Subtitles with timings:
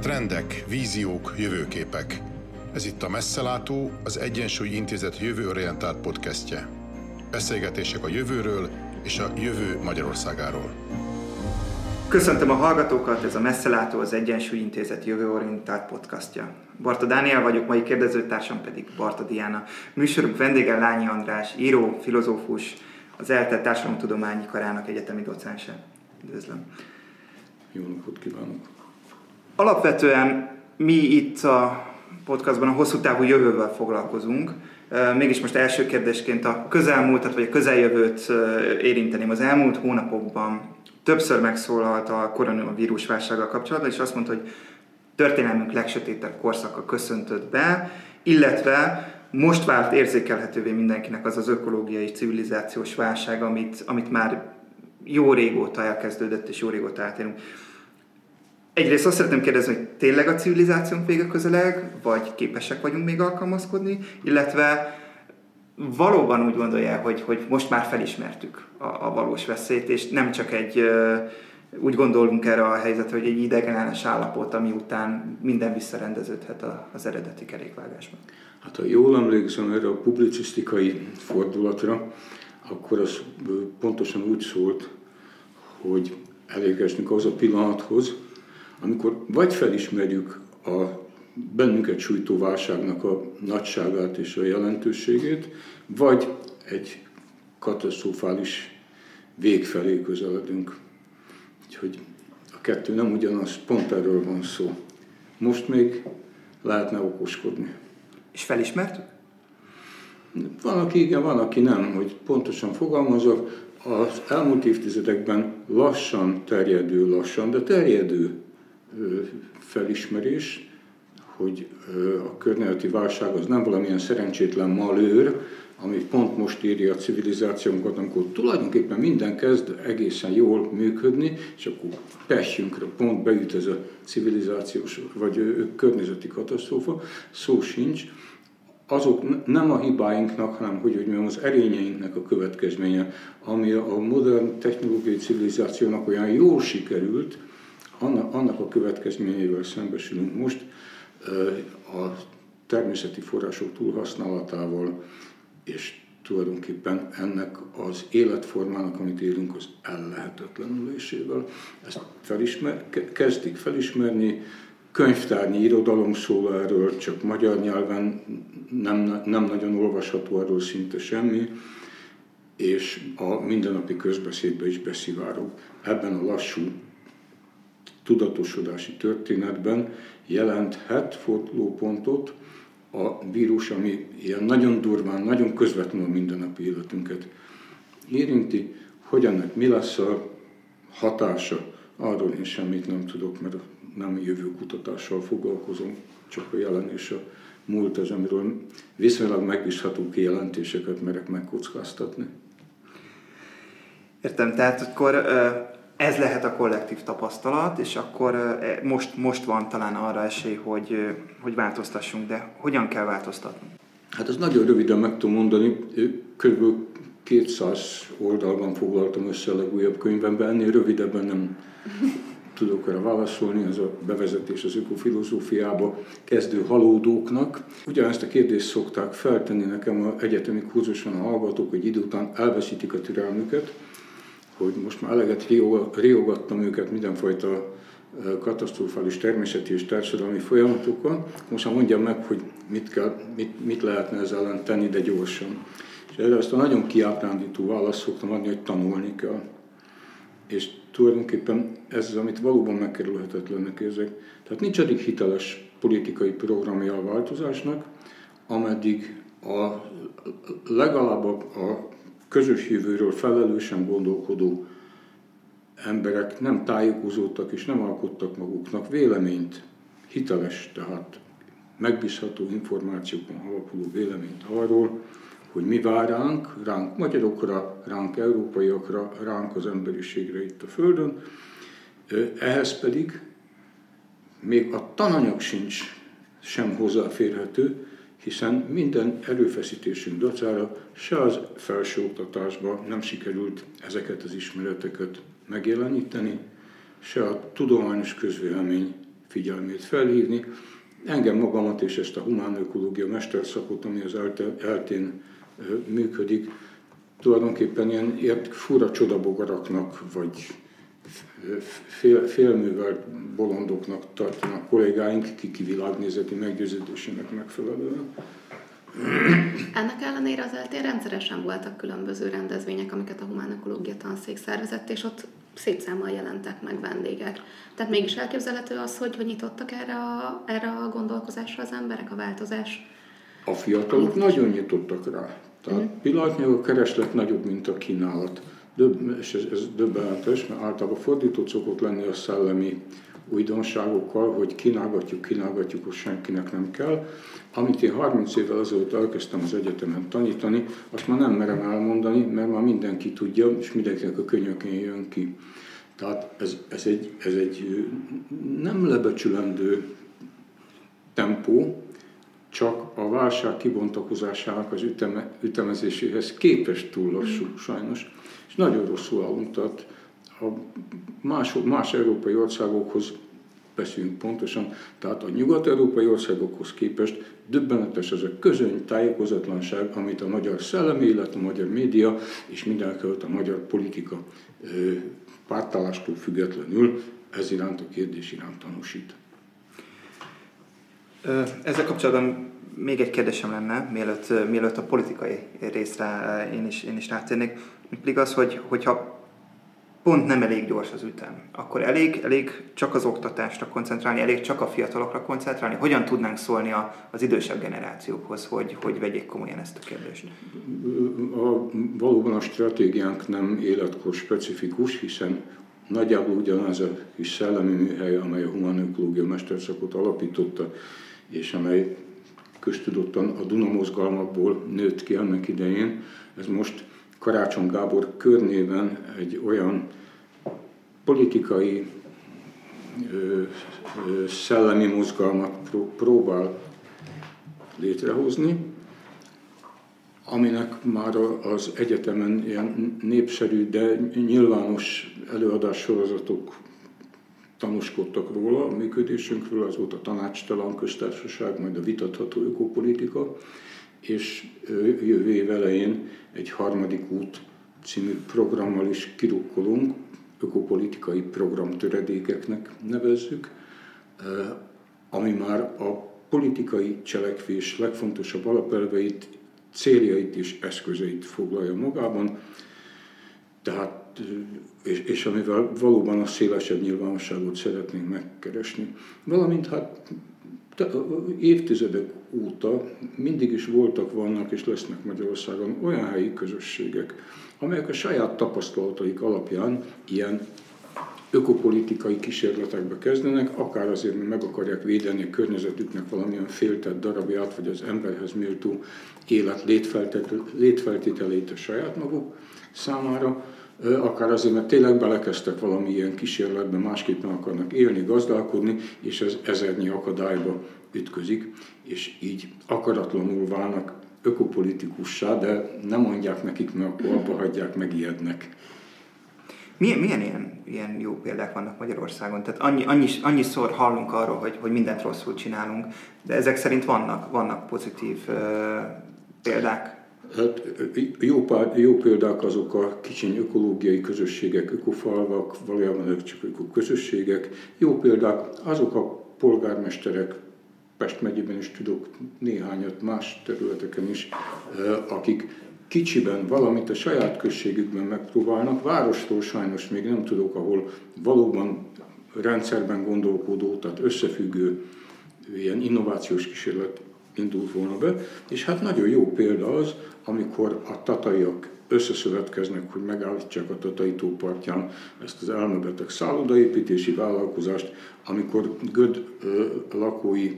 [0.00, 2.20] Trendek, víziók, jövőképek.
[2.74, 6.68] Ez itt a Messzelátó, az Egyensúly Intézet jövőorientált podcastje.
[7.30, 8.68] Beszélgetések a jövőről
[9.02, 10.70] és a jövő Magyarországáról.
[12.08, 16.54] Köszöntöm a hallgatókat, ez a Messzelátó, az Egyensúly Intézet jövőorientált podcastja.
[16.82, 19.64] Barta Dániel vagyok, mai kérdezőtársam pedig Barta Diana.
[19.94, 22.76] Műsorunk vendége Lányi András, író, filozófus,
[23.16, 25.82] az ELTE Társadalomtudományi Karának egyetemi docense.
[26.24, 26.64] Üdvözlöm.
[27.72, 28.69] Jó napot kívánok!
[29.56, 31.86] Alapvetően mi itt a
[32.24, 34.50] podcastban a hosszú távú jövővel foglalkozunk.
[35.16, 38.32] Mégis most első kérdésként a közelmúltat vagy a közeljövőt
[38.82, 39.30] érinteném.
[39.30, 40.60] Az elmúlt hónapokban
[41.02, 44.48] többször megszólalt a koronavírus válsággal kapcsolatban, és azt mondta, hogy
[45.14, 47.90] történelmünk legsötétebb korszaka köszöntött be,
[48.22, 54.42] illetve most vált érzékelhetővé mindenkinek az az ökológiai és civilizációs válság, amit, amit már
[55.04, 57.38] jó régóta elkezdődött, és jó régóta átélünk.
[58.72, 63.98] Egyrészt azt szeretném kérdezni, hogy tényleg a civilizációnk vége közeleg, vagy képesek vagyunk még alkalmazkodni,
[64.24, 64.98] illetve
[65.96, 70.52] valóban úgy gondolja, hogy, hogy most már felismertük a, a valós veszélyt, és nem csak
[70.52, 70.90] egy,
[71.78, 77.44] úgy gondolunk erre a helyzetre, hogy egy idegenenes állapot, ami után minden visszarendeződhet az eredeti
[77.44, 78.18] kerékvágásban.
[78.58, 82.12] Hát ha jól emlékszem erre a publicisztikai fordulatra,
[82.70, 83.20] akkor az
[83.80, 84.88] pontosan úgy szólt,
[85.80, 88.14] hogy elérkeztünk az a pillanathoz,
[88.80, 91.08] amikor vagy felismerjük a
[91.56, 95.48] bennünket sújtó válságnak a nagyságát és a jelentőségét,
[95.86, 96.28] vagy
[96.64, 97.02] egy
[97.58, 98.80] katasztrofális
[99.34, 100.76] vég felé közeledünk.
[101.66, 101.98] Úgyhogy
[102.52, 104.76] a kettő nem ugyanaz, pont erről van szó.
[105.38, 106.02] Most még
[106.62, 107.74] lehetne okoskodni.
[108.32, 109.04] És felismertük?
[110.62, 113.68] Van, aki igen, van, aki nem, hogy pontosan fogalmazok.
[113.84, 118.42] Az elmúlt évtizedekben lassan terjedő, lassan, de terjedő
[119.58, 120.68] felismerés,
[121.36, 121.66] hogy
[122.24, 125.34] a környezeti válság az nem valamilyen szerencsétlen malőr,
[125.82, 131.90] ami pont most írja a civilizációnkat, amikor tulajdonképpen minden kezd egészen jól működni, és akkor
[132.26, 138.04] pehjünkre pont beüt ez a civilizációs vagy környezeti katasztrófa, szó sincs.
[138.86, 143.12] Azok nem a hibáinknak, hanem hogy, hogy mondjam, az erényeinknek a következménye,
[143.44, 147.38] ami a modern technológiai civilizációnak olyan jól sikerült,
[148.00, 150.64] annak, annak a következményével szembesülünk most
[151.92, 152.26] a
[152.66, 155.04] természeti források túlhasználatával,
[155.64, 161.46] és tulajdonképpen ennek az életformának, amit élünk, az ellehetetlenülésével.
[161.86, 164.42] Ezt felismer, kezdik felismerni,
[164.92, 168.22] könyvtárnyi irodalom szól erről, csak magyar nyelven
[168.70, 171.48] nem, nem nagyon olvasható erről szinte semmi,
[172.56, 175.50] és a mindennapi közbeszédbe is beszivárog.
[175.82, 176.62] Ebben a lassú
[178.10, 179.92] tudatosodási történetben
[180.26, 182.34] jelenthet fordulópontot
[182.90, 187.28] a vírus, ami ilyen nagyon durván, nagyon közvetlenül mindennapi életünket
[188.12, 190.30] érinti, hogy ennek mi lesz a
[190.90, 193.56] hatása, arról én semmit nem tudok, mert
[193.96, 195.96] nem jövő kutatással foglalkozom,
[196.28, 197.20] csak a jelen és a
[197.64, 198.60] múlt az, amiről
[198.96, 202.26] viszonylag megbízható kijelentéseket merek megkockáztatni.
[204.22, 205.14] Értem, tehát akkor
[206.00, 210.96] ez lehet a kollektív tapasztalat, és akkor e, most, most van talán arra esély, hogy,
[211.40, 213.68] hogy változtassunk, de hogyan kell változtatni?
[214.10, 215.76] Hát ez nagyon röviden meg tudom mondani,
[216.36, 216.64] kb.
[217.22, 221.56] 200 oldalban foglaltam össze a legújabb könyvemben, ennél rövidebben nem
[222.58, 227.64] tudok erre válaszolni, ez a bevezetés az ökofilozófiába kezdő halódóknak.
[227.86, 232.94] Ugyanezt a kérdést szokták feltenni nekem a egyetemi kurzuson a hallgatók, hogy idő után elveszítik
[232.94, 233.72] a türelmüket,
[234.64, 235.46] hogy most már eleget
[235.94, 237.74] riogattam őket mindenfajta
[238.40, 241.24] katasztrofális természeti és társadalmi folyamatokon.
[241.48, 245.64] Most már mondjam meg, hogy mit, kell, mit, mit lehetne ezzel ellen tenni, de gyorsan.
[246.10, 249.42] És erre ezt a nagyon kiábrándító választ szoktam adni, hogy tanulni kell.
[250.48, 254.10] És tulajdonképpen ez az, amit valóban megkerülhetetlennek érzek.
[254.42, 257.84] Tehát nincs eddig hiteles politikai programja a változásnak,
[258.46, 259.68] ameddig a,
[260.68, 261.88] legalább a
[262.30, 264.66] közös jövőről felelősen gondolkodó
[265.84, 269.62] emberek nem tájékozódtak és nem alkottak maguknak véleményt,
[270.08, 271.20] hiteles, tehát
[271.76, 275.02] megbízható információkon alapuló véleményt arról,
[275.52, 281.22] hogy mi vár ránk, ránk magyarokra, ránk európaiakra, ránk az emberiségre itt a Földön.
[282.38, 283.20] Ehhez pedig
[284.40, 285.80] még a tananyag sincs
[286.38, 287.86] sem hozzáférhető,
[288.22, 296.38] hiszen minden erőfeszítésünk dacára se az felsőoktatásban nem sikerült ezeket az ismereteket megjeleníteni,
[296.98, 298.94] se a tudományos közvélemény
[299.28, 300.44] figyelmét felhívni.
[301.04, 304.14] Engem magamat és ezt a humán ökológia mesterszakot, ami az
[304.60, 305.22] eltén
[305.86, 306.50] működik,
[307.20, 310.46] tulajdonképpen ilyen ért, fura csodabogaraknak, vagy
[311.86, 318.14] fél, félművelt bolondoknak tartanak kollégáink, kiki világnézeti meggyőződésének megfelelően.
[319.74, 325.04] Ennek ellenére az eltén rendszeresen voltak különböző rendezvények, amiket a Humán Ökológia Tanszék szervezett, és
[325.04, 327.40] ott szép számmal jelentek meg vendégek.
[327.74, 332.16] Tehát mégis elképzelhető az, hogy, hogy nyitottak erre a, erre a gondolkozásra az emberek, a
[332.16, 332.86] változás?
[333.44, 335.36] A fiatalok nagyon nyitottak rá.
[335.64, 336.00] Tehát mm.
[336.02, 338.42] pillanatnyilag a kereslet nagyobb, mint a kínálat.
[338.80, 342.82] Döbb, és ez, ez döbbenetes, mert általában fordított szokott lenni a szellemi
[343.28, 347.06] újdonságokkal, hogy kínálgatjuk, kínálgatjuk, hogy senkinek nem kell.
[347.54, 352.52] Amit én 30 évvel azóta elkezdtem az egyetemen tanítani, azt már nem merem elmondani, mert
[352.52, 355.36] már mindenki tudja, és mindenkinek a könyökén jön ki.
[355.96, 357.86] Tehát ez, ez, egy, ez egy
[358.62, 359.84] nem lebecsülendő
[361.14, 361.82] tempó,
[362.48, 368.19] csak a válság kibontakozásának az üteme, ütemezéséhez képest túl lassú, sajnos.
[368.60, 369.86] Nagyon rosszul tehát
[370.40, 370.44] a
[371.20, 373.12] más, más európai országokhoz
[373.74, 380.62] beszélünk pontosan, tehát a nyugat-európai országokhoz képest döbbenetes ez a közöny tájékozatlanság, amit a magyar
[380.62, 384.18] szellemi élet, a magyar média és mindenkelőtt a magyar politika
[385.46, 389.14] pártállástól függetlenül ez iránt a kérdés iránt tanúsít.
[391.62, 395.38] Ezzel kapcsolatban még egy kérdésem lenne, mielőtt, mielőtt a politikai
[395.72, 397.58] részre én is, én is rátérnék,
[397.98, 399.18] pedig az, hogy, hogyha
[400.02, 404.60] pont nem elég gyors az ütem, akkor elég, elég csak az oktatásra koncentrálni, elég csak
[404.60, 405.74] a fiatalokra koncentrálni.
[405.74, 410.24] Hogyan tudnánk szólni a, az idősebb generációkhoz, hogy, hogy vegyék komolyan ezt a kérdést?
[411.34, 415.42] A, valóban a stratégiánk nem életkor specifikus, hiszen
[415.88, 420.74] nagyjából ugyanaz a kis szellemi műhely, amely a humanökológia mesterszakot alapította,
[421.28, 421.96] és amely
[422.58, 426.02] köztudottan a Duna mozgalmakból nőtt ki annak idején,
[426.38, 426.84] ez most
[427.20, 429.86] Karácsony Gábor körnében egy olyan
[431.04, 431.86] politikai
[433.12, 433.42] ö,
[434.06, 436.58] ö, szellemi mozgalmat próbál
[437.76, 438.56] létrehozni,
[440.24, 446.56] aminek már az egyetemen ilyen népszerű, de nyilvános előadássorozatok
[447.58, 453.36] tanúskodtak róla, a működésünkről, az volt a tanácstalan köztársaság, majd a vitatható ökopolitika,
[454.00, 454.46] és
[455.00, 457.40] jövő év elején egy harmadik út
[457.84, 459.94] című programmal is kirukkolunk,
[460.40, 463.50] ökopolitikai programtöredékeknek nevezzük,
[465.10, 469.28] ami már a politikai cselekvés legfontosabb alapelveit,
[469.72, 472.38] céljait és eszközeit foglalja magában,
[473.62, 474.20] tehát,
[474.84, 478.94] és, és amivel valóban a szélesebb nyilvánosságot szeretnénk megkeresni.
[479.24, 480.10] Valamint hát
[481.38, 482.84] évtizedek óta
[483.14, 487.14] mindig is voltak, vannak és lesznek Magyarországon olyan helyi közösségek,
[487.58, 490.40] amelyek a saját tapasztalataik alapján ilyen
[491.30, 497.68] ökopolitikai kísérletekbe kezdenek, akár azért, mert meg akarják védeni a környezetüknek valamilyen féltett darabját, vagy
[497.68, 498.84] az emberhez méltó
[499.28, 499.64] élet
[500.56, 502.36] létfeltételeit a saját maguk
[502.72, 503.44] számára,
[503.84, 509.88] akár azért, mert tényleg belekezdtek valami ilyen kísérletbe, másképpen akarnak élni, gazdálkodni, és ez ezernyi
[509.88, 510.62] akadályba
[510.92, 511.52] ütközik,
[511.82, 518.48] és így akaratlanul válnak ökopolitikussá, de nem mondják nekik, mert akkor abba hagyják, megijednek.
[519.76, 522.42] Milyen, milyen ilyen, ilyen jó példák vannak Magyarországon?
[522.42, 525.86] Tehát annyi, annyi, annyiszor hallunk arról, hogy, hogy mindent rosszul csinálunk,
[526.22, 528.34] de ezek szerint vannak, vannak pozitív uh,
[529.42, 529.99] példák.
[530.36, 530.62] Hát,
[531.20, 531.46] jó,
[531.76, 537.48] jó példák azok a kicsiny ökológiai közösségek, ökofalvak, valójában ők csak ökoközösségek.
[537.78, 539.00] Jó példák azok a
[539.38, 540.34] polgármesterek,
[541.00, 542.08] Pest megyében is tudok
[542.38, 544.28] néhányat más területeken is,
[545.08, 545.48] akik
[545.88, 548.82] kicsiben valamit a saját községükben megpróbálnak.
[548.82, 550.90] Városról sajnos még nem tudok, ahol
[551.22, 551.86] valóban
[552.34, 554.84] rendszerben gondolkodó, tehát összefüggő
[555.56, 557.00] ilyen innovációs kísérlet
[557.40, 558.14] indult volna be,
[558.50, 559.94] és hát nagyon jó példa az,
[560.24, 564.90] amikor a tataiak összeszövetkeznek, hogy megállítsák a Tatai tópartján
[565.24, 567.92] ezt az elmebeteg szállodaépítési vállalkozást,
[568.24, 569.24] amikor Göd
[569.92, 570.56] lakói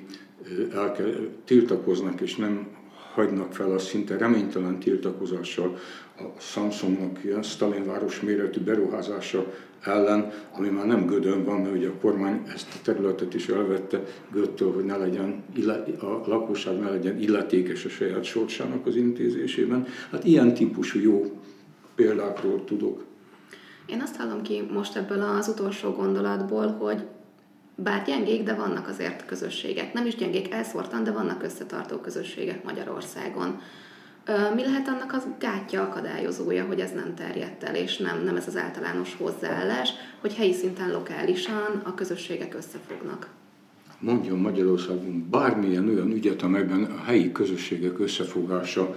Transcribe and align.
elke, 0.75 1.05
tiltakoznak 1.45 2.21
és 2.21 2.37
nem 2.37 2.67
hagynak 3.15 3.53
fel 3.53 3.73
a 3.73 3.79
szinte 3.79 4.17
reménytelen 4.17 4.79
tiltakozással 4.79 5.77
a 6.19 6.41
Samsungnak 6.41 7.25
ilyen 7.25 7.43
Stalinváros 7.43 8.21
méretű 8.21 8.61
beruházása 8.61 9.47
ellen, 9.81 10.33
ami 10.53 10.69
már 10.69 10.87
nem 10.87 11.07
Gödön 11.07 11.45
van, 11.45 11.61
mert 11.61 11.75
ugye 11.75 11.89
a 11.89 11.99
kormány 12.01 12.43
ezt 12.55 12.69
a 12.75 12.79
területet 12.83 13.35
is 13.35 13.49
elvette 13.49 14.03
Göttől, 14.33 14.73
hogy 14.73 14.85
ne 14.85 14.97
legyen, 14.97 15.45
a 16.01 16.29
lakosság 16.29 16.79
ne 16.79 16.91
legyen 16.91 17.19
illetékes 17.19 17.85
a 17.85 17.89
saját 17.89 18.25
sorsának 18.25 18.87
az 18.87 18.97
intézésében. 18.97 19.87
Hát 20.11 20.25
ilyen 20.25 20.55
típusú 20.55 21.01
jó 21.01 21.41
példákról 21.95 22.65
tudok. 22.65 23.05
Én 23.87 24.01
azt 24.01 24.17
hallom 24.17 24.43
ki 24.43 24.63
most 24.73 24.97
ebből 24.97 25.21
az 25.21 25.49
utolsó 25.49 25.91
gondolatból, 25.91 26.67
hogy 26.67 27.03
bár 27.83 28.05
gyengék, 28.05 28.43
de 28.43 28.55
vannak 28.55 28.89
azért 28.89 29.27
közösségek. 29.27 29.93
Nem 29.93 30.07
is 30.07 30.15
gyengék 30.15 30.53
elszórtan, 30.53 31.05
de 31.05 31.11
vannak 31.11 31.43
összetartó 31.43 31.97
közösségek 31.97 32.65
Magyarországon. 32.65 33.61
Mi 34.55 34.63
lehet 34.63 34.89
annak 34.89 35.13
az 35.13 35.27
gátja 35.39 35.83
akadályozója, 35.83 36.65
hogy 36.65 36.81
ez 36.81 36.93
nem 36.93 37.15
terjedt 37.15 37.63
el, 37.63 37.75
és 37.75 37.97
nem, 37.97 38.25
nem 38.25 38.37
ez 38.37 38.47
az 38.47 38.57
általános 38.57 39.17
hozzáállás, 39.19 39.91
hogy 40.21 40.35
helyi 40.35 40.53
szinten, 40.53 40.91
lokálisan 40.91 41.83
a 41.85 41.95
közösségek 41.95 42.55
összefognak? 42.55 43.29
Mondjon 43.99 44.39
Magyarországon 44.39 45.29
bármilyen 45.31 45.89
olyan 45.89 46.11
ügyet, 46.11 46.43
amelyben 46.43 46.83
a 46.83 47.03
helyi 47.05 47.33
közösségek 47.33 47.99
összefogása 47.99 48.97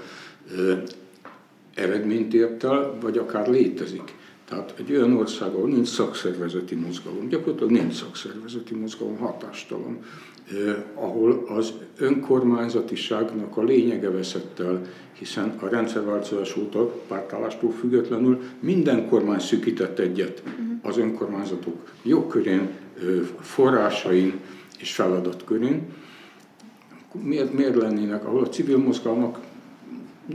eredményt 1.75 2.33
ért 2.33 2.63
el, 2.63 2.97
vagy 3.01 3.17
akár 3.17 3.47
létezik. 3.47 4.13
Tehát 4.49 4.73
egy 4.77 4.91
olyan 4.91 5.13
ország, 5.13 5.53
ahol 5.53 5.69
nincs 5.69 5.87
szakszervezeti 5.87 6.75
mozgalom, 6.75 7.27
gyakorlatilag 7.27 7.71
nincs 7.71 7.93
szakszervezeti 7.93 8.75
mozgalom, 8.75 9.17
hatástalan, 9.17 9.99
eh, 10.51 10.75
ahol 10.93 11.45
az 11.47 11.73
önkormányzatiságnak 11.97 13.57
a 13.57 13.63
lényege 13.63 14.09
veszett 14.09 14.59
el, 14.59 14.81
hiszen 15.11 15.57
a 15.59 15.67
rendszerváltozás 15.67 16.57
óta 16.57 16.85
pártállástól 17.07 17.71
függetlenül 17.71 18.41
minden 18.59 19.09
kormány 19.09 19.39
szűkített 19.39 19.99
egyet 19.99 20.43
az 20.81 20.97
önkormányzatok 20.97 21.91
jogkörén, 22.03 22.69
forrásain 23.39 24.39
és 24.79 24.93
feladatkörén. 24.93 25.81
Miért, 27.21 27.53
miért 27.53 27.75
lennének, 27.75 28.25
ahol 28.25 28.43
a 28.43 28.49
civil 28.49 28.77
mozgalmak 28.77 29.39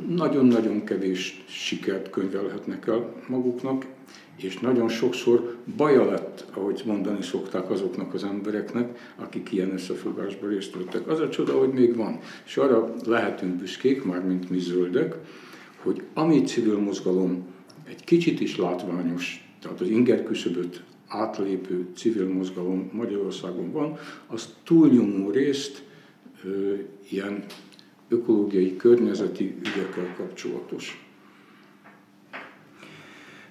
nagyon-nagyon 0.08 0.84
kevés 0.84 1.44
sikert 1.48 2.10
könyvelhetnek 2.10 2.86
el 2.86 3.14
maguknak, 3.28 3.86
és 4.36 4.58
nagyon 4.58 4.88
sokszor 4.88 5.56
baja 5.76 6.04
lett, 6.04 6.44
ahogy 6.54 6.82
mondani 6.86 7.22
szokták 7.22 7.70
azoknak 7.70 8.14
az 8.14 8.24
embereknek, 8.24 9.12
akik 9.16 9.52
ilyen 9.52 9.72
összefogásban 9.72 10.50
részt 10.50 10.74
vettek. 10.74 11.08
Az 11.08 11.20
a 11.20 11.28
csoda, 11.28 11.58
hogy 11.58 11.72
még 11.72 11.96
van. 11.96 12.18
És 12.46 12.56
arra 12.56 12.94
lehetünk 13.04 13.54
büszkék, 13.54 14.04
már 14.04 14.24
mint 14.24 14.50
mi 14.50 14.58
zöldek, 14.58 15.14
hogy 15.82 16.02
ami 16.14 16.42
civil 16.42 16.78
mozgalom 16.78 17.46
egy 17.88 18.04
kicsit 18.04 18.40
is 18.40 18.56
látványos, 18.56 19.48
tehát 19.62 19.80
az 19.80 19.88
inger 19.88 20.22
küszöböt 20.22 20.82
átlépő 21.06 21.86
civil 21.96 22.28
mozgalom 22.28 22.90
Magyarországon 22.92 23.72
van, 23.72 23.98
az 24.26 24.54
túlnyomó 24.64 25.30
részt 25.30 25.82
ö, 26.44 26.74
ilyen 27.08 27.44
ökológiai, 28.10 28.76
környezeti 28.76 29.56
ügyekkel 29.58 30.14
kapcsolatos. 30.16 31.04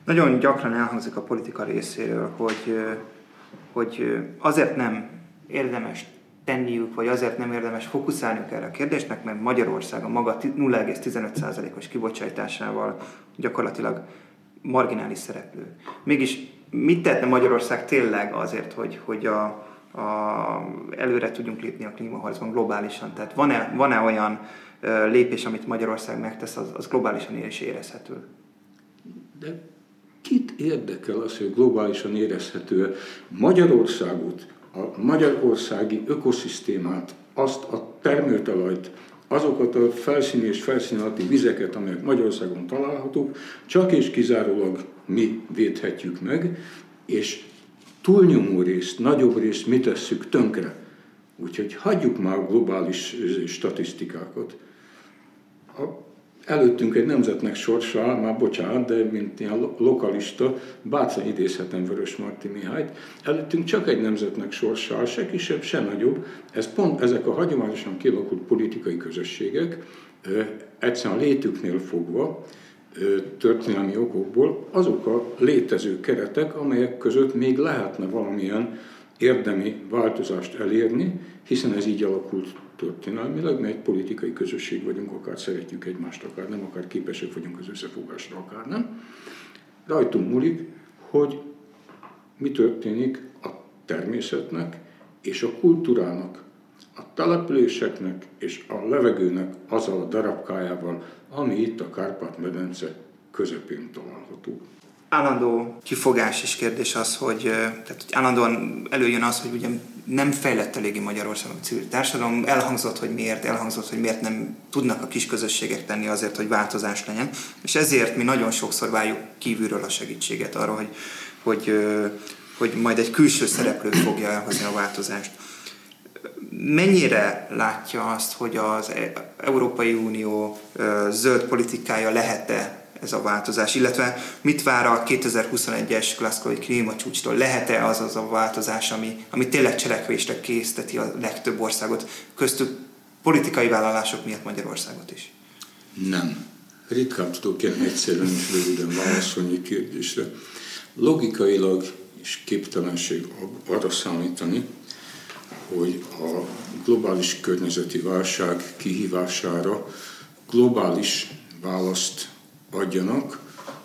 Nagyon 0.05 0.39
gyakran 0.39 0.73
elhangzik 0.73 1.15
a 1.15 1.21
politika 1.21 1.63
részéről, 1.63 2.29
hogy, 2.37 2.79
hogy 3.71 4.17
azért 4.37 4.75
nem 4.75 5.09
érdemes 5.47 6.05
tenniük, 6.43 6.95
vagy 6.95 7.07
azért 7.07 7.37
nem 7.37 7.53
érdemes 7.53 7.85
fókuszálniuk 7.85 8.51
erre 8.51 8.65
a 8.65 8.71
kérdésnek, 8.71 9.23
mert 9.23 9.41
Magyarország 9.41 10.03
a 10.03 10.07
maga 10.07 10.37
0,15%-os 10.41 11.87
kibocsátásával 11.87 12.97
gyakorlatilag 13.35 14.03
marginális 14.61 15.17
szereplő. 15.17 15.75
Mégis 16.03 16.39
mit 16.69 17.03
tehetne 17.03 17.27
Magyarország 17.27 17.85
tényleg 17.85 18.33
azért, 18.33 18.73
hogy, 18.73 18.99
hogy 19.05 19.25
a, 19.25 19.67
a, 19.91 20.01
előre 20.97 21.31
tudjunk 21.31 21.61
lépni 21.61 21.85
a 21.85 21.93
klímaharcban 21.95 22.51
globálisan? 22.51 23.13
Tehát 23.13 23.33
van-e, 23.33 23.73
van-e 23.75 23.99
olyan 23.99 24.39
lépés, 25.11 25.45
amit 25.45 25.67
Magyarország 25.67 26.19
megtesz, 26.19 26.57
az, 26.57 26.71
az 26.73 26.87
globálisan 26.87 27.45
is 27.45 27.59
érezhető? 27.59 28.13
De 29.39 29.61
kit 30.21 30.51
érdekel 30.57 31.19
az, 31.19 31.37
hogy 31.37 31.53
globálisan 31.53 32.15
érezhető 32.15 32.95
Magyarországot, 33.27 34.47
a 34.73 35.01
magyarországi 35.01 36.03
ökoszisztémát, 36.05 37.15
azt 37.33 37.63
a 37.63 37.93
termőtalajt, 38.01 38.91
azokat 39.27 39.75
a 39.75 39.91
felszíni 39.91 40.47
és 40.47 40.63
felszín 40.63 40.99
alatti 40.99 41.23
vizeket, 41.23 41.75
amelyek 41.75 42.03
Magyarországon 42.03 42.67
találhatók, 42.67 43.37
csak 43.65 43.91
és 43.91 44.09
kizárólag 44.09 44.85
mi 45.05 45.45
védhetjük 45.53 46.21
meg, 46.21 46.57
és 47.05 47.45
túlnyomó 48.01 48.61
részt, 48.61 48.99
nagyobb 48.99 49.37
részt 49.37 49.67
mi 49.67 49.79
tesszük 49.79 50.29
tönkre. 50.29 50.75
Úgyhogy 51.35 51.73
hagyjuk 51.73 52.21
már 52.21 52.37
a 52.37 52.45
globális 52.45 53.15
statisztikákat. 53.47 54.57
A 55.77 56.07
előttünk 56.49 56.95
egy 56.95 57.05
nemzetnek 57.05 57.55
sorsa, 57.55 58.19
már 58.21 58.37
bocsánat, 58.37 58.87
de 58.87 59.03
mint 59.03 59.39
ilyen 59.39 59.69
lokalista, 59.77 60.59
bátran 60.81 61.27
idézhetem 61.27 61.85
Vörös 61.85 62.15
Marti 62.15 62.47
Mihályt, 62.47 62.91
előttünk 63.23 63.63
csak 63.63 63.87
egy 63.87 64.01
nemzetnek 64.01 64.51
sorsa, 64.51 65.05
se 65.05 65.25
kisebb, 65.25 65.61
se 65.61 65.79
nagyobb. 65.79 66.25
Ez 66.53 66.73
pont 66.73 67.01
ezek 67.01 67.27
a 67.27 67.33
hagyományosan 67.33 67.97
kialakult 67.97 68.41
politikai 68.41 68.97
közösségek, 68.97 69.77
egyszerűen 70.79 71.19
létüknél 71.19 71.79
fogva, 71.79 72.45
történelmi 73.37 73.97
okokból 73.97 74.67
azok 74.71 75.05
a 75.05 75.33
létező 75.37 75.99
keretek, 75.99 76.55
amelyek 76.55 76.97
között 76.97 77.33
még 77.33 77.57
lehetne 77.57 78.05
valamilyen 78.05 78.79
érdemi 79.17 79.81
változást 79.89 80.59
elérni, 80.59 81.19
hiszen 81.43 81.73
ez 81.73 81.85
így 81.85 82.03
alakult 82.03 82.55
történelmileg, 82.75 83.59
mi 83.59 83.67
egy 83.67 83.77
politikai 83.77 84.33
közösség 84.33 84.83
vagyunk, 84.83 85.11
akár 85.11 85.39
szeretjük 85.39 85.85
egymást, 85.85 86.23
akár 86.23 86.49
nem, 86.49 86.63
akár 86.63 86.87
képesek 86.87 87.33
vagyunk 87.33 87.59
az 87.59 87.69
összefogásra, 87.69 88.37
akár 88.37 88.65
nem. 88.65 89.03
Rajtunk 89.85 90.29
múlik, 90.29 90.67
hogy 90.99 91.39
mi 92.37 92.51
történik 92.51 93.21
a 93.41 93.47
természetnek 93.85 94.77
és 95.21 95.43
a 95.43 95.51
kultúrának, 95.59 96.43
a 96.95 97.01
településeknek 97.13 98.25
és 98.37 98.65
a 98.67 98.87
levegőnek 98.87 99.53
azzal 99.67 100.01
a 100.01 100.05
darabkájával, 100.05 101.03
ami 101.29 101.55
itt 101.55 101.81
a 101.81 101.89
Kárpát-medence 101.89 102.95
közepén 103.31 103.89
található 103.93 104.61
állandó 105.09 105.77
kifogás 105.83 106.43
és 106.43 106.55
kérdés 106.55 106.95
az, 106.95 107.15
hogy, 107.15 107.41
tehát, 107.43 108.03
hogy 108.05 108.13
állandóan 108.13 108.87
előjön 108.89 109.23
az, 109.23 109.39
hogy 109.39 109.53
ugye 109.53 109.67
nem 110.03 110.31
fejlett 110.31 110.75
eléggé 110.75 110.99
Magyarországon 110.99 111.57
a 111.61 111.63
civil 111.63 111.87
társadalom. 111.87 112.43
Elhangzott, 112.45 112.99
hogy 112.99 113.13
miért, 113.13 113.45
elhangzott, 113.45 113.89
hogy 113.89 113.99
miért 113.99 114.21
nem 114.21 114.57
tudnak 114.69 115.01
a 115.01 115.07
kis 115.07 115.25
közösségek 115.25 115.85
tenni 115.85 116.07
azért, 116.07 116.35
hogy 116.35 116.47
változás 116.47 117.05
legyen. 117.05 117.29
És 117.61 117.75
ezért 117.75 118.15
mi 118.15 118.23
nagyon 118.23 118.51
sokszor 118.51 118.89
várjuk 118.89 119.17
kívülről 119.37 119.83
a 119.83 119.89
segítséget 119.89 120.55
arra, 120.55 120.75
hogy, 120.75 120.89
hogy, 121.43 121.73
hogy 122.57 122.73
majd 122.81 122.99
egy 122.99 123.11
külső 123.11 123.45
szereplő 123.45 123.89
fogja 123.89 124.27
elhozni 124.27 124.65
a 124.65 124.73
változást. 124.73 125.31
Mennyire 126.61 127.47
látja 127.51 128.05
azt, 128.05 128.33
hogy 128.33 128.57
az 128.57 128.89
e- 128.89 129.33
Európai 129.37 129.93
Unió 129.93 130.59
zöld 131.09 131.43
politikája 131.43 132.11
lehet-e 132.11 132.87
ez 133.01 133.13
a 133.13 133.21
változás, 133.21 133.75
illetve 133.75 134.23
mit 134.41 134.63
vár 134.63 134.85
a 134.85 135.03
2021-es 135.03 136.07
Glasgow-i 136.17 136.55
klímacsúcstól? 136.55 137.35
Lehet-e 137.35 137.85
az 137.85 137.99
az 137.99 138.15
a 138.15 138.27
változás, 138.27 138.91
ami, 138.91 139.25
ami 139.29 139.47
tényleg 139.47 139.75
cselekvésre 139.75 140.39
készteti 140.39 140.97
a 140.97 141.13
legtöbb 141.21 141.59
országot, 141.59 142.09
köztük 142.35 142.77
politikai 143.23 143.67
vállalások 143.67 144.25
miatt 144.25 144.43
Magyarországot 144.43 145.11
is? 145.11 145.31
Nem. 145.93 146.45
Ritkán 146.87 147.31
tudok 147.31 147.63
ilyen 147.63 147.81
egyszerűen 147.81 148.27
és 148.27 148.51
röviden 148.51 148.95
válaszolni 149.05 149.61
kérdésre. 149.61 150.23
Logikailag 150.93 151.93
és 152.21 152.39
képtelenség 152.45 153.27
arra 153.67 153.89
számítani, 153.89 154.65
hogy 155.75 156.03
a 156.19 156.45
globális 156.85 157.39
környezeti 157.39 157.99
válság 157.99 158.75
kihívására 158.77 159.87
globális 160.49 161.31
választ 161.61 162.29
adjanak 162.71 163.39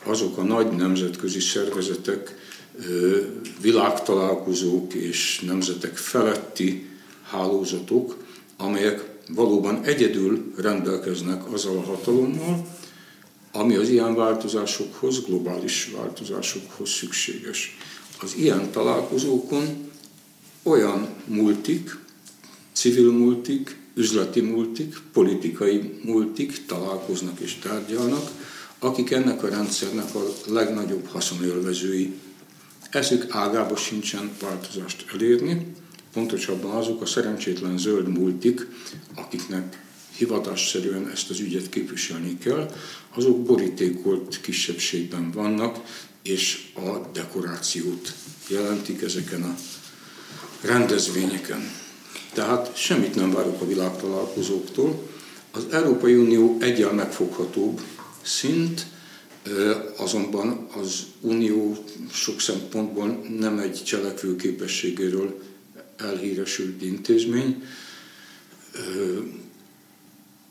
azok 0.05 0.39
a 0.39 0.43
nagy 0.43 0.71
nemzetközi 0.71 1.41
szervezetek, 1.41 2.43
világtalálkozók 3.61 4.95
és 4.95 5.41
nemzetek 5.47 5.97
feletti 5.97 6.89
hálózatok, 7.23 8.17
amelyek 8.57 9.05
valóban 9.29 9.85
egyedül 9.85 10.53
rendelkeznek 10.57 11.53
azzal 11.53 11.77
a 11.77 11.83
hatalommal, 11.83 12.67
ami 13.53 13.75
az 13.75 13.89
ilyen 13.89 14.15
változásokhoz, 14.15 15.25
globális 15.25 15.91
változásokhoz 15.97 16.91
szükséges. 16.91 17.77
Az 18.21 18.35
ilyen 18.37 18.71
találkozókon 18.71 19.84
olyan 20.65 21.09
multik, 21.27 21.99
civil 22.73 23.13
multik, 23.13 23.77
üzleti 23.95 24.41
multik, 24.41 24.97
politikai 25.13 26.01
multik 26.03 26.67
találkoznak 26.67 27.41
és 27.41 27.55
tárgyalnak, 27.55 28.31
akik 28.79 29.11
ennek 29.11 29.43
a 29.43 29.49
rendszernek 29.49 30.15
a 30.15 30.33
legnagyobb 30.47 31.07
haszonélvezői. 31.07 32.13
Ezük 32.91 33.27
ágába 33.29 33.77
sincsen 33.77 34.31
változást 34.41 35.07
elérni, 35.15 35.67
pontosabban 36.13 36.71
azok 36.71 37.03
a 37.03 37.07
szerencsétlen 37.07 37.79
zöld 37.79 38.09
multik, 38.09 38.67
akiknek 39.15 39.83
hivatásszerűen 40.17 41.11
ezt 41.11 41.31
az 41.31 41.41
ügyet 41.41 41.69
képviselni 41.69 42.39
kell, 42.39 42.71
azok 43.15 43.43
borítékolt 43.43 44.41
kisebbségben 44.41 45.31
vannak, 45.31 45.81
és 46.23 46.73
a 46.75 47.11
dekorációt 47.13 48.15
jelentik 48.49 49.03
ezeken 49.03 49.43
a 49.43 49.55
rendezvényeken. 50.65 51.71
Tehát 52.33 52.77
semmit 52.77 53.15
nem 53.15 53.33
várok 53.33 53.61
a 53.61 53.67
világtalálkozóktól. 53.67 55.09
Az 55.51 55.67
Európai 55.71 56.15
Unió 56.15 56.57
egyel 56.61 56.93
megfoghatóbb 56.93 57.81
szint, 58.23 58.87
azonban 59.97 60.69
az 60.81 61.07
Unió 61.21 61.77
sok 62.13 62.41
szempontból 62.41 63.25
nem 63.39 63.59
egy 63.59 63.83
cselekvő 63.85 64.37
képességéről 64.37 65.43
elhíresült 65.97 66.83
intézmény, 66.83 67.63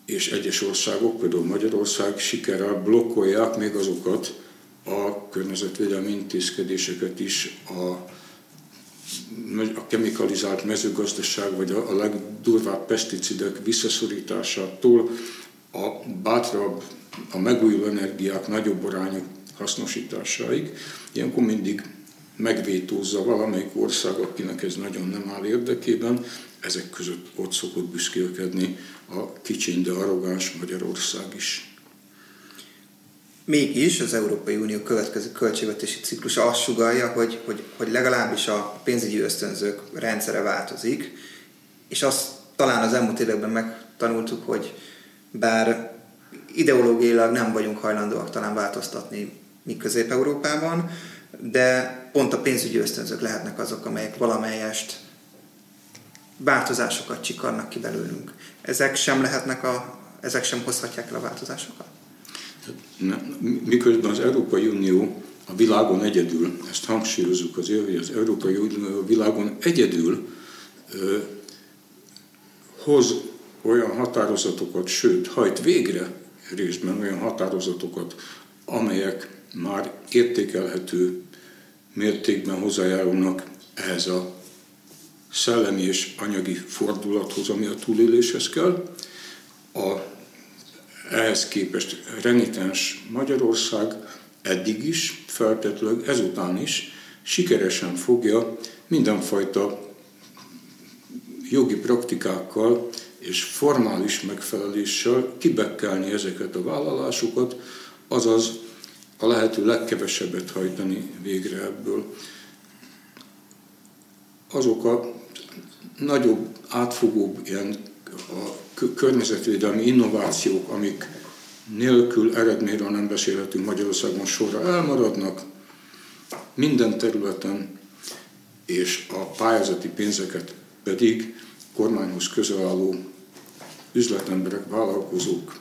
és 0.06 0.32
egyes 0.32 0.62
országok, 0.62 1.20
például 1.20 1.44
Magyarország 1.44 2.20
sikerrel 2.20 2.82
blokkolják 2.84 3.58
még 3.58 3.76
azokat 3.76 4.42
a 4.86 5.30
környezetvédelmi 5.30 6.12
intézkedéseket 6.12 7.20
is 7.20 7.62
a 7.68 8.12
a 9.76 9.88
kemikalizált 9.88 10.66
mezőgazdaság 10.66 11.56
vagy 11.56 11.72
a, 11.72 11.96
legdurvább 11.96 12.86
peszticidek 12.86 13.64
visszaszorításától 13.64 15.10
a 15.72 15.88
bátrabb, 16.24 16.84
a 17.32 17.38
megújuló 17.38 17.86
energiák 17.86 18.48
nagyobb 18.48 18.86
arányú 18.86 19.24
hasznosításáig. 19.58 20.74
Ilyenkor 21.12 21.44
mindig 21.44 21.82
megvétózza 22.36 23.24
valamelyik 23.24 23.70
ország, 23.74 24.14
akinek 24.14 24.64
ez 24.64 24.76
nagyon 24.76 25.08
nem 25.08 25.30
áll 25.30 25.46
érdekében, 25.46 26.26
ezek 26.60 26.90
között 26.90 27.28
ott 27.36 27.52
szokott 27.52 27.86
büszkélkedni 27.86 28.78
a 29.10 29.42
kicsiny, 29.42 29.82
de 29.82 29.92
arrogáns 29.92 30.56
Magyarország 30.60 31.26
is. 31.36 31.73
Mégis 33.46 34.00
az 34.00 34.14
Európai 34.14 34.56
Unió 34.56 34.80
következő 34.80 35.32
költségvetési 35.32 36.00
ciklusa 36.00 36.46
azt 36.46 36.62
sugalja, 36.62 37.08
hogy, 37.08 37.42
hogy, 37.46 37.64
hogy 37.78 37.92
legalábbis 37.92 38.48
a 38.48 38.82
pénzügyi 38.84 39.20
ösztönzők 39.20 39.80
rendszere 39.94 40.42
változik, 40.42 41.12
és 41.88 42.04
azt 42.04 42.28
talán 42.56 42.82
az 42.88 42.94
elmúlt 42.94 43.20
években 43.20 43.50
megtanultuk, 43.50 44.46
hogy 44.46 44.74
bár 45.32 45.92
ideológiailag 46.56 47.32
nem 47.32 47.52
vagyunk 47.52 47.78
hajlandóak 47.78 48.30
talán 48.30 48.54
változtatni 48.54 49.34
mi 49.64 49.78
Közép-Európában, 49.78 50.90
de 51.40 51.98
pont 52.12 52.34
a 52.34 52.42
pénzügyi 52.42 52.78
ösztönzők 52.78 53.22
lehetnek 53.22 53.60
azok, 53.60 53.86
amelyek 53.86 54.18
valamelyest 54.18 55.00
változásokat 56.38 57.24
csikarnak 57.24 57.70
ki 57.70 57.80
belőlünk. 57.80 58.34
Ezek 58.62 58.96
sem 58.96 59.22
lehetnek 59.22 59.64
a, 59.64 60.00
ezek 60.22 60.44
sem 60.44 60.62
hozhatják 60.64 61.10
el 61.10 61.16
a 61.16 61.22
változásokat? 61.22 61.93
Miközben 63.64 64.12
az 64.12 64.20
Európai 64.20 64.68
Unió 64.68 65.24
a 65.46 65.56
világon 65.56 66.04
egyedül, 66.04 66.58
ezt 66.70 66.86
hangsúlyozunk 66.86 67.58
az 67.58 67.68
hogy 67.68 67.96
az 67.96 68.12
Európai 68.12 68.56
Unió 68.56 69.00
a 69.00 69.06
világon 69.06 69.58
egyedül 69.60 70.28
ö, 70.94 71.18
hoz 72.84 73.14
olyan 73.62 73.92
határozatokat, 73.98 74.88
sőt, 74.88 75.28
hajt 75.28 75.62
végre 75.62 76.14
részben 76.56 77.00
olyan 77.00 77.20
határozatokat, 77.20 78.16
amelyek 78.66 79.42
már 79.54 79.92
értékelhető 80.12 81.22
mértékben 81.94 82.60
hozzájárulnak 82.60 83.44
ehhez 83.74 84.08
a 84.08 84.34
szellemi 85.32 85.82
és 85.82 86.16
anyagi 86.20 86.54
fordulathoz, 86.54 87.50
ami 87.50 87.66
a 87.66 87.76
túléléshez 87.76 88.50
kell. 88.50 88.94
A 89.74 90.13
ehhez 91.10 91.48
képest 91.48 92.04
renitens 92.22 93.06
Magyarország 93.10 93.94
eddig 94.42 94.84
is, 94.84 95.24
feltetőleg 95.28 96.08
ezután 96.08 96.58
is 96.58 96.92
sikeresen 97.22 97.96
fogja 97.96 98.58
mindenfajta 98.88 99.92
jogi 101.50 101.76
praktikákkal 101.76 102.90
és 103.20 103.44
formális 103.44 104.22
megfeleléssel 104.22 105.34
kibekkelni 105.38 106.12
ezeket 106.12 106.56
a 106.56 106.64
vállalásokat, 106.64 107.56
azaz 108.08 108.52
a 109.18 109.28
lehető 109.28 109.66
legkevesebbet 109.66 110.52
hajtani 110.52 111.12
végre 111.22 111.62
ebből. 111.62 112.16
Azok 114.52 114.86
a 114.86 115.14
nagyobb, 115.98 116.48
átfogóbb 116.70 117.40
ilyen 117.44 117.78
a 118.12 118.63
környezetvédelmi 118.96 119.82
innovációk, 119.82 120.70
amik 120.70 121.08
nélkül 121.78 122.36
eredményről 122.36 122.90
nem 122.90 123.08
beszélhetünk 123.08 123.66
Magyarországon 123.66 124.26
sorra 124.26 124.62
elmaradnak, 124.62 125.42
minden 126.54 126.98
területen, 126.98 127.80
és 128.66 129.08
a 129.12 129.26
pályázati 129.26 129.88
pénzeket 129.88 130.56
pedig 130.84 131.36
kormányhoz 131.76 132.30
közel 132.30 132.68
álló 132.68 132.96
üzletemberek, 133.92 134.70
vállalkozók 134.70 135.60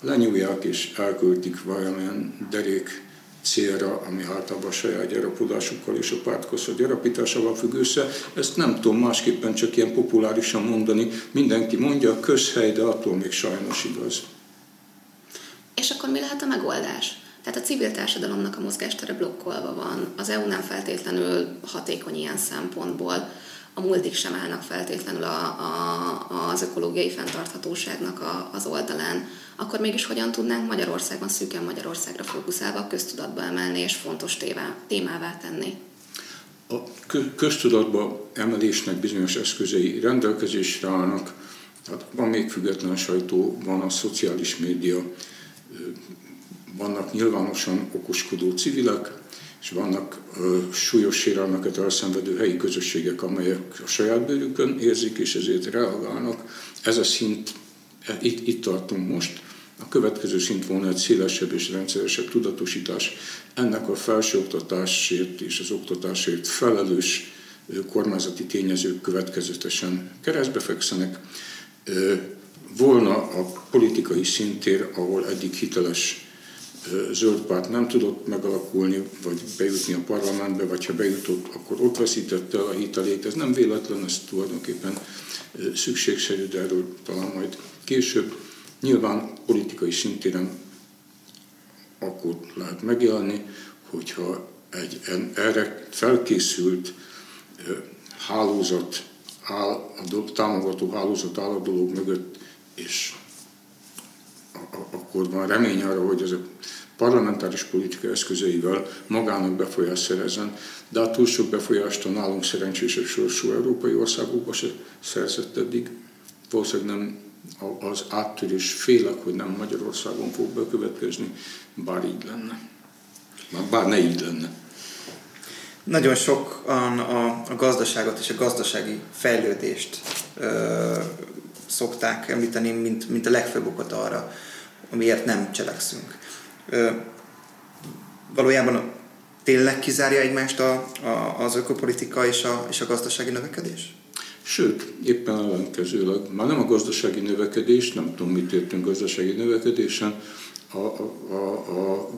lenyúlják 0.00 0.64
és 0.64 0.92
elköltik 0.96 1.62
valamilyen 1.62 2.48
derék 2.50 3.09
célra, 3.42 4.02
ami 4.06 4.22
általában 4.22 4.68
a 4.68 4.72
saját 4.72 5.12
gyarapodásukkal 5.12 5.96
és 5.96 6.10
a 6.10 6.20
pártkoszor 6.24 6.74
gyarapításával 6.74 7.56
függ 7.56 7.74
össze. 7.74 8.08
Ezt 8.34 8.56
nem 8.56 8.80
tudom 8.80 8.98
másképpen 8.98 9.54
csak 9.54 9.76
ilyen 9.76 9.94
populárisan 9.94 10.62
mondani. 10.62 11.10
Mindenki 11.30 11.76
mondja, 11.76 12.20
közhely, 12.20 12.72
de 12.72 12.82
attól 12.82 13.16
még 13.16 13.32
sajnos 13.32 13.84
igaz. 13.84 14.22
És 15.74 15.90
akkor 15.90 16.08
mi 16.08 16.20
lehet 16.20 16.42
a 16.42 16.46
megoldás? 16.46 17.18
Tehát 17.42 17.58
a 17.58 17.62
civil 17.62 17.90
társadalomnak 17.90 18.56
a 18.56 18.60
mozgástere 18.60 19.12
blokkolva 19.12 19.74
van, 19.74 20.12
az 20.16 20.28
EU 20.28 20.46
nem 20.46 20.60
feltétlenül 20.60 21.46
hatékony 21.66 22.16
ilyen 22.16 22.36
szempontból, 22.36 23.28
a 23.74 23.80
multik 23.80 24.14
sem 24.14 24.34
állnak 24.34 24.62
feltétlenül 24.62 25.22
a, 25.22 25.44
a, 25.44 26.48
az 26.52 26.62
ökológiai 26.62 27.10
fenntarthatóságnak 27.10 28.20
a, 28.20 28.50
az 28.52 28.66
oldalán 28.66 29.28
akkor 29.56 29.80
mégis 29.80 30.04
hogyan 30.04 30.32
tudnánk 30.32 30.68
Magyarországon 30.68 31.28
szűken 31.28 31.62
Magyarországra 31.64 32.24
fókuszálva 32.24 32.86
köztudatba 32.86 33.42
emelni 33.42 33.78
és 33.78 33.94
fontos 33.94 34.36
tévá, 34.36 34.74
témává 34.86 35.36
tenni? 35.36 35.74
A 36.68 36.76
köztudatba 37.36 38.30
emelésnek 38.34 38.96
bizonyos 38.96 39.36
eszközei 39.36 40.00
rendelkezésre 40.00 40.88
állnak, 40.88 41.34
tehát 41.84 42.04
van 42.10 42.28
még 42.28 42.50
független 42.50 42.96
sajtó, 42.96 43.58
van 43.64 43.80
a 43.80 43.90
szociális 43.90 44.56
média, 44.56 45.02
vannak 46.76 47.12
nyilvánosan 47.12 47.90
okoskodó 47.92 48.50
civilek, 48.50 49.12
és 49.60 49.70
vannak 49.70 50.18
ö, 50.38 50.58
súlyos 50.72 51.16
sérelmeket 51.16 51.78
elszenvedő 51.78 52.36
helyi 52.36 52.56
közösségek, 52.56 53.22
amelyek 53.22 53.80
a 53.84 53.86
saját 53.86 54.26
bőrükön 54.26 54.78
érzik, 54.78 55.18
és 55.18 55.34
ezért 55.34 55.70
reagálnak. 55.70 56.68
Ez 56.82 56.98
a 56.98 57.04
szint, 57.04 57.52
e, 58.06 58.18
itt, 58.22 58.46
itt 58.46 58.62
tartunk 58.62 59.08
most. 59.08 59.42
A 59.80 59.88
következő 59.88 60.38
szint 60.38 60.66
volna 60.66 60.88
egy 60.88 60.96
szélesebb 60.96 61.52
és 61.52 61.70
rendszeresebb 61.70 62.30
tudatosítás. 62.30 63.12
Ennek 63.54 63.88
a 63.88 63.94
felsőoktatásért 63.94 65.40
és 65.40 65.60
az 65.60 65.70
oktatásért 65.70 66.46
felelős 66.46 67.32
kormányzati 67.88 68.44
tényezők 68.44 69.00
következetesen 69.00 70.10
keresztbe 70.20 70.60
fekszenek. 70.60 71.18
Volna 72.76 73.14
a 73.16 73.52
politikai 73.70 74.24
szintér, 74.24 74.90
ahol 74.94 75.28
eddig 75.28 75.52
hiteles 75.52 76.29
zöld 77.12 77.40
párt 77.40 77.70
nem 77.70 77.88
tudott 77.88 78.26
megalakulni, 78.26 79.08
vagy 79.22 79.42
bejutni 79.58 79.92
a 79.92 80.02
parlamentbe, 80.06 80.64
vagy 80.64 80.86
ha 80.86 80.92
bejutott, 80.92 81.54
akkor 81.54 81.80
ott 81.80 81.96
veszítette 81.96 82.58
a 82.58 82.70
hitelét. 82.70 83.26
Ez 83.26 83.34
nem 83.34 83.52
véletlen, 83.52 84.04
ez 84.04 84.18
tulajdonképpen 84.28 84.98
szükségszerű, 85.74 86.48
de 86.48 86.60
erről 86.60 86.96
talán 87.04 87.32
majd 87.34 87.56
később. 87.84 88.36
Nyilván 88.80 89.32
politikai 89.46 89.90
szintéren 89.90 90.50
akkor 91.98 92.36
lehet 92.54 92.82
megjelenni, 92.82 93.46
hogyha 93.90 94.48
egy 94.70 95.00
erre 95.34 95.86
felkészült 95.90 96.94
hálózat 98.18 99.08
áll, 99.42 99.72
a 100.10 100.32
támogató 100.34 100.90
hálózat 100.90 101.38
áll 101.38 101.50
a 101.50 101.62
dolog 101.62 101.94
mögött, 101.94 102.38
és 102.74 103.14
akkor 104.90 105.30
van 105.30 105.46
remény 105.46 105.82
arra, 105.82 106.06
hogy 106.06 106.22
ez 106.22 106.30
a 106.30 106.38
parlamentáris 106.96 107.64
politika 107.64 108.08
eszközeivel 108.08 108.86
magának 109.06 109.52
befolyás 109.52 109.98
szerezzen, 109.98 110.56
de 110.88 111.00
a 111.00 111.10
túl 111.10 111.26
sok 111.26 111.48
befolyást 111.48 112.04
a 112.04 112.08
nálunk 112.08 112.44
szerencsésebb 112.44 113.04
sorsú 113.04 113.52
európai 113.52 113.94
országokba 113.94 114.52
se 114.52 114.66
szerzett 115.00 115.56
eddig. 115.56 115.90
Valószínűleg 116.50 116.96
nem 116.96 117.18
az 117.80 118.04
áttörés 118.08 118.72
félek, 118.72 119.24
hogy 119.24 119.34
nem 119.34 119.54
Magyarországon 119.58 120.30
fog 120.30 120.46
bekövetkezni, 120.46 121.34
bár 121.74 122.04
így 122.04 122.24
lenne. 122.24 122.60
Bár 123.70 123.86
ne 123.86 123.98
így 123.98 124.20
lenne. 124.20 124.48
Nagyon 125.84 126.14
sokan 126.14 126.98
a, 126.98 127.26
a 127.48 127.54
gazdaságot 127.56 128.18
és 128.18 128.30
a 128.30 128.34
gazdasági 128.34 129.00
fejlődést 129.12 130.00
ö, 130.36 130.96
szokták 131.66 132.28
említeni, 132.28 132.70
mint, 132.70 133.08
mint 133.08 133.26
a 133.26 133.30
legfőbb 133.30 133.66
okot 133.66 133.92
arra, 133.92 134.32
amiért 134.90 135.24
nem 135.24 135.52
cselekszünk. 135.52 136.18
Ö, 136.68 136.90
valójában 138.34 138.92
tényleg 139.42 139.78
kizárja 139.78 140.20
egymást 140.20 140.60
a, 140.60 140.72
a, 141.02 141.44
az 141.44 141.56
ökopolitika 141.56 142.26
és 142.26 142.44
a, 142.44 142.66
és 142.70 142.80
a 142.80 142.86
gazdasági 142.86 143.30
növekedés? 143.30 143.94
Sőt, 144.42 144.92
éppen 145.04 145.38
ellenkezőleg, 145.38 146.32
már 146.32 146.46
nem 146.46 146.60
a 146.60 146.64
gazdasági 146.64 147.20
növekedés, 147.20 147.92
nem 147.92 148.14
tudom, 148.16 148.32
mit 148.32 148.52
értünk 148.52 148.84
gazdasági 148.84 149.32
növekedésen, 149.32 150.14
a, 150.72 150.78
a, 150.78 151.32
a, 151.70 152.08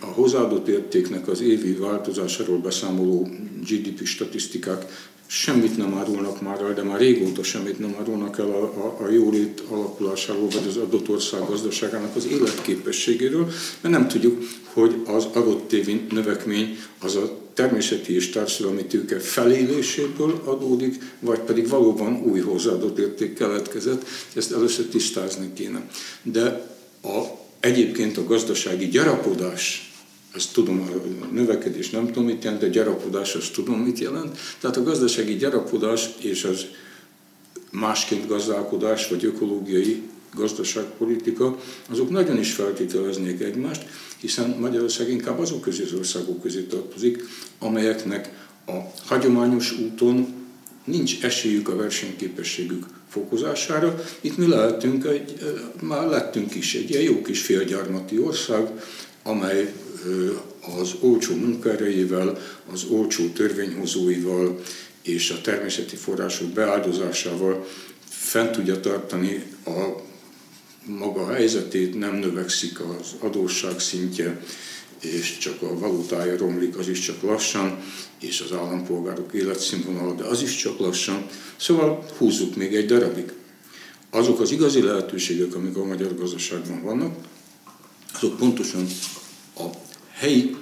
a 0.00 0.06
hozzáadott 0.06 0.68
értéknek 0.68 1.28
az 1.28 1.40
évi 1.40 1.72
változásáról 1.72 2.58
beszámoló 2.58 3.28
GDP 3.68 4.06
statisztikák 4.06 5.10
semmit 5.34 5.76
nem 5.76 5.94
árulnak 5.94 6.40
már 6.40 6.60
el, 6.60 6.74
de 6.74 6.82
már 6.82 6.98
régóta 6.98 7.42
semmit 7.42 7.78
nem 7.78 7.96
árulnak 7.98 8.38
el 8.38 8.46
a, 8.46 8.62
a, 8.62 9.04
a 9.04 9.08
jólét 9.08 9.62
alakulásáról, 9.68 10.48
vagy 10.48 10.66
az 10.68 10.76
adott 10.76 11.08
ország 11.08 11.40
gazdaságának 11.48 12.16
az 12.16 12.26
életképességéről, 12.26 13.52
mert 13.80 13.94
nem 13.94 14.08
tudjuk, 14.08 14.42
hogy 14.72 14.94
az 15.06 15.24
adott 15.24 15.72
évi 15.72 16.06
növekmény 16.10 16.78
az 16.98 17.16
a 17.16 17.38
természeti 17.54 18.14
és 18.14 18.30
társadalmi 18.30 18.84
tőke 18.84 19.18
feléléséből 19.20 20.42
adódik, 20.44 21.02
vagy 21.20 21.38
pedig 21.38 21.68
valóban 21.68 22.22
új 22.22 22.40
hozzáadott 22.40 22.98
érték 22.98 23.34
keletkezett, 23.34 24.06
ezt 24.34 24.52
először 24.52 24.86
tisztázni 24.86 25.52
kéne. 25.52 25.88
De 26.22 26.76
a, 27.02 27.22
egyébként 27.60 28.16
a 28.16 28.24
gazdasági 28.24 28.88
gyarapodás 28.88 29.93
ezt 30.34 30.52
tudom, 30.52 30.80
a 31.20 31.26
növekedés 31.32 31.90
nem 31.90 32.06
tudom 32.06 32.24
mit 32.24 32.44
jelent, 32.44 32.60
de 32.60 32.68
gyarapodás 32.68 33.34
azt 33.34 33.52
tudom 33.52 33.78
mit 33.78 33.98
jelent. 33.98 34.38
Tehát 34.60 34.76
a 34.76 34.82
gazdasági 34.82 35.36
gyarapodás 35.36 36.08
és 36.20 36.44
az 36.44 36.66
másként 37.70 38.26
gazdálkodás 38.26 39.08
vagy 39.08 39.24
ökológiai 39.24 40.02
gazdaságpolitika, 40.34 41.58
azok 41.90 42.10
nagyon 42.10 42.38
is 42.38 42.52
feltételeznék 42.52 43.40
egymást, 43.40 43.86
hiszen 44.20 44.56
Magyarország 44.60 45.10
inkább 45.10 45.38
azok 45.38 45.60
közé 45.60 45.82
az 45.82 45.92
országok 45.92 46.42
közé 46.42 46.62
tartozik, 46.62 47.24
amelyeknek 47.58 48.48
a 48.66 48.72
hagyományos 49.06 49.78
úton 49.78 50.34
nincs 50.84 51.22
esélyük 51.22 51.68
a 51.68 51.76
versenyképességük 51.76 52.86
fokozására. 53.08 54.04
Itt 54.20 54.36
mi 54.36 54.46
lehetünk, 54.46 55.04
egy, 55.04 55.34
már 55.80 56.06
lettünk 56.06 56.54
is 56.54 56.74
egy 56.74 56.90
ilyen 56.90 57.02
jó 57.02 57.22
kis 57.22 57.40
félgyarmati 57.40 58.18
ország, 58.18 58.70
amely 59.22 59.72
az 60.80 60.94
olcsó 61.00 61.34
munkaerejével, 61.34 62.38
az 62.72 62.84
olcsó 62.84 63.28
törvényhozóival 63.28 64.60
és 65.02 65.30
a 65.30 65.40
természeti 65.40 65.96
források 65.96 66.48
beáldozásával 66.48 67.66
fent 68.08 68.52
tudja 68.52 68.80
tartani 68.80 69.42
a 69.66 70.02
maga 70.86 71.32
helyzetét, 71.32 71.98
nem 71.98 72.14
növekszik 72.14 72.80
az 72.80 73.14
adósság 73.18 73.80
szintje, 73.80 74.40
és 75.00 75.38
csak 75.38 75.62
a 75.62 75.78
valutája 75.78 76.36
romlik, 76.36 76.78
az 76.78 76.88
is 76.88 77.00
csak 77.00 77.22
lassan, 77.22 77.78
és 78.20 78.40
az 78.40 78.56
állampolgárok 78.56 79.34
életszínvonala, 79.34 80.14
de 80.14 80.24
az 80.24 80.42
is 80.42 80.56
csak 80.56 80.78
lassan. 80.78 81.26
Szóval 81.56 82.06
húzzuk 82.16 82.56
még 82.56 82.74
egy 82.74 82.86
darabig. 82.86 83.32
Azok 84.10 84.40
az 84.40 84.50
igazi 84.50 84.82
lehetőségek, 84.82 85.54
amik 85.54 85.76
a 85.76 85.84
magyar 85.84 86.16
gazdaságban 86.16 86.82
vannak, 86.82 87.14
azok 88.14 88.36
pontosan 88.36 88.86
a 89.56 89.64
helyi 90.14 90.56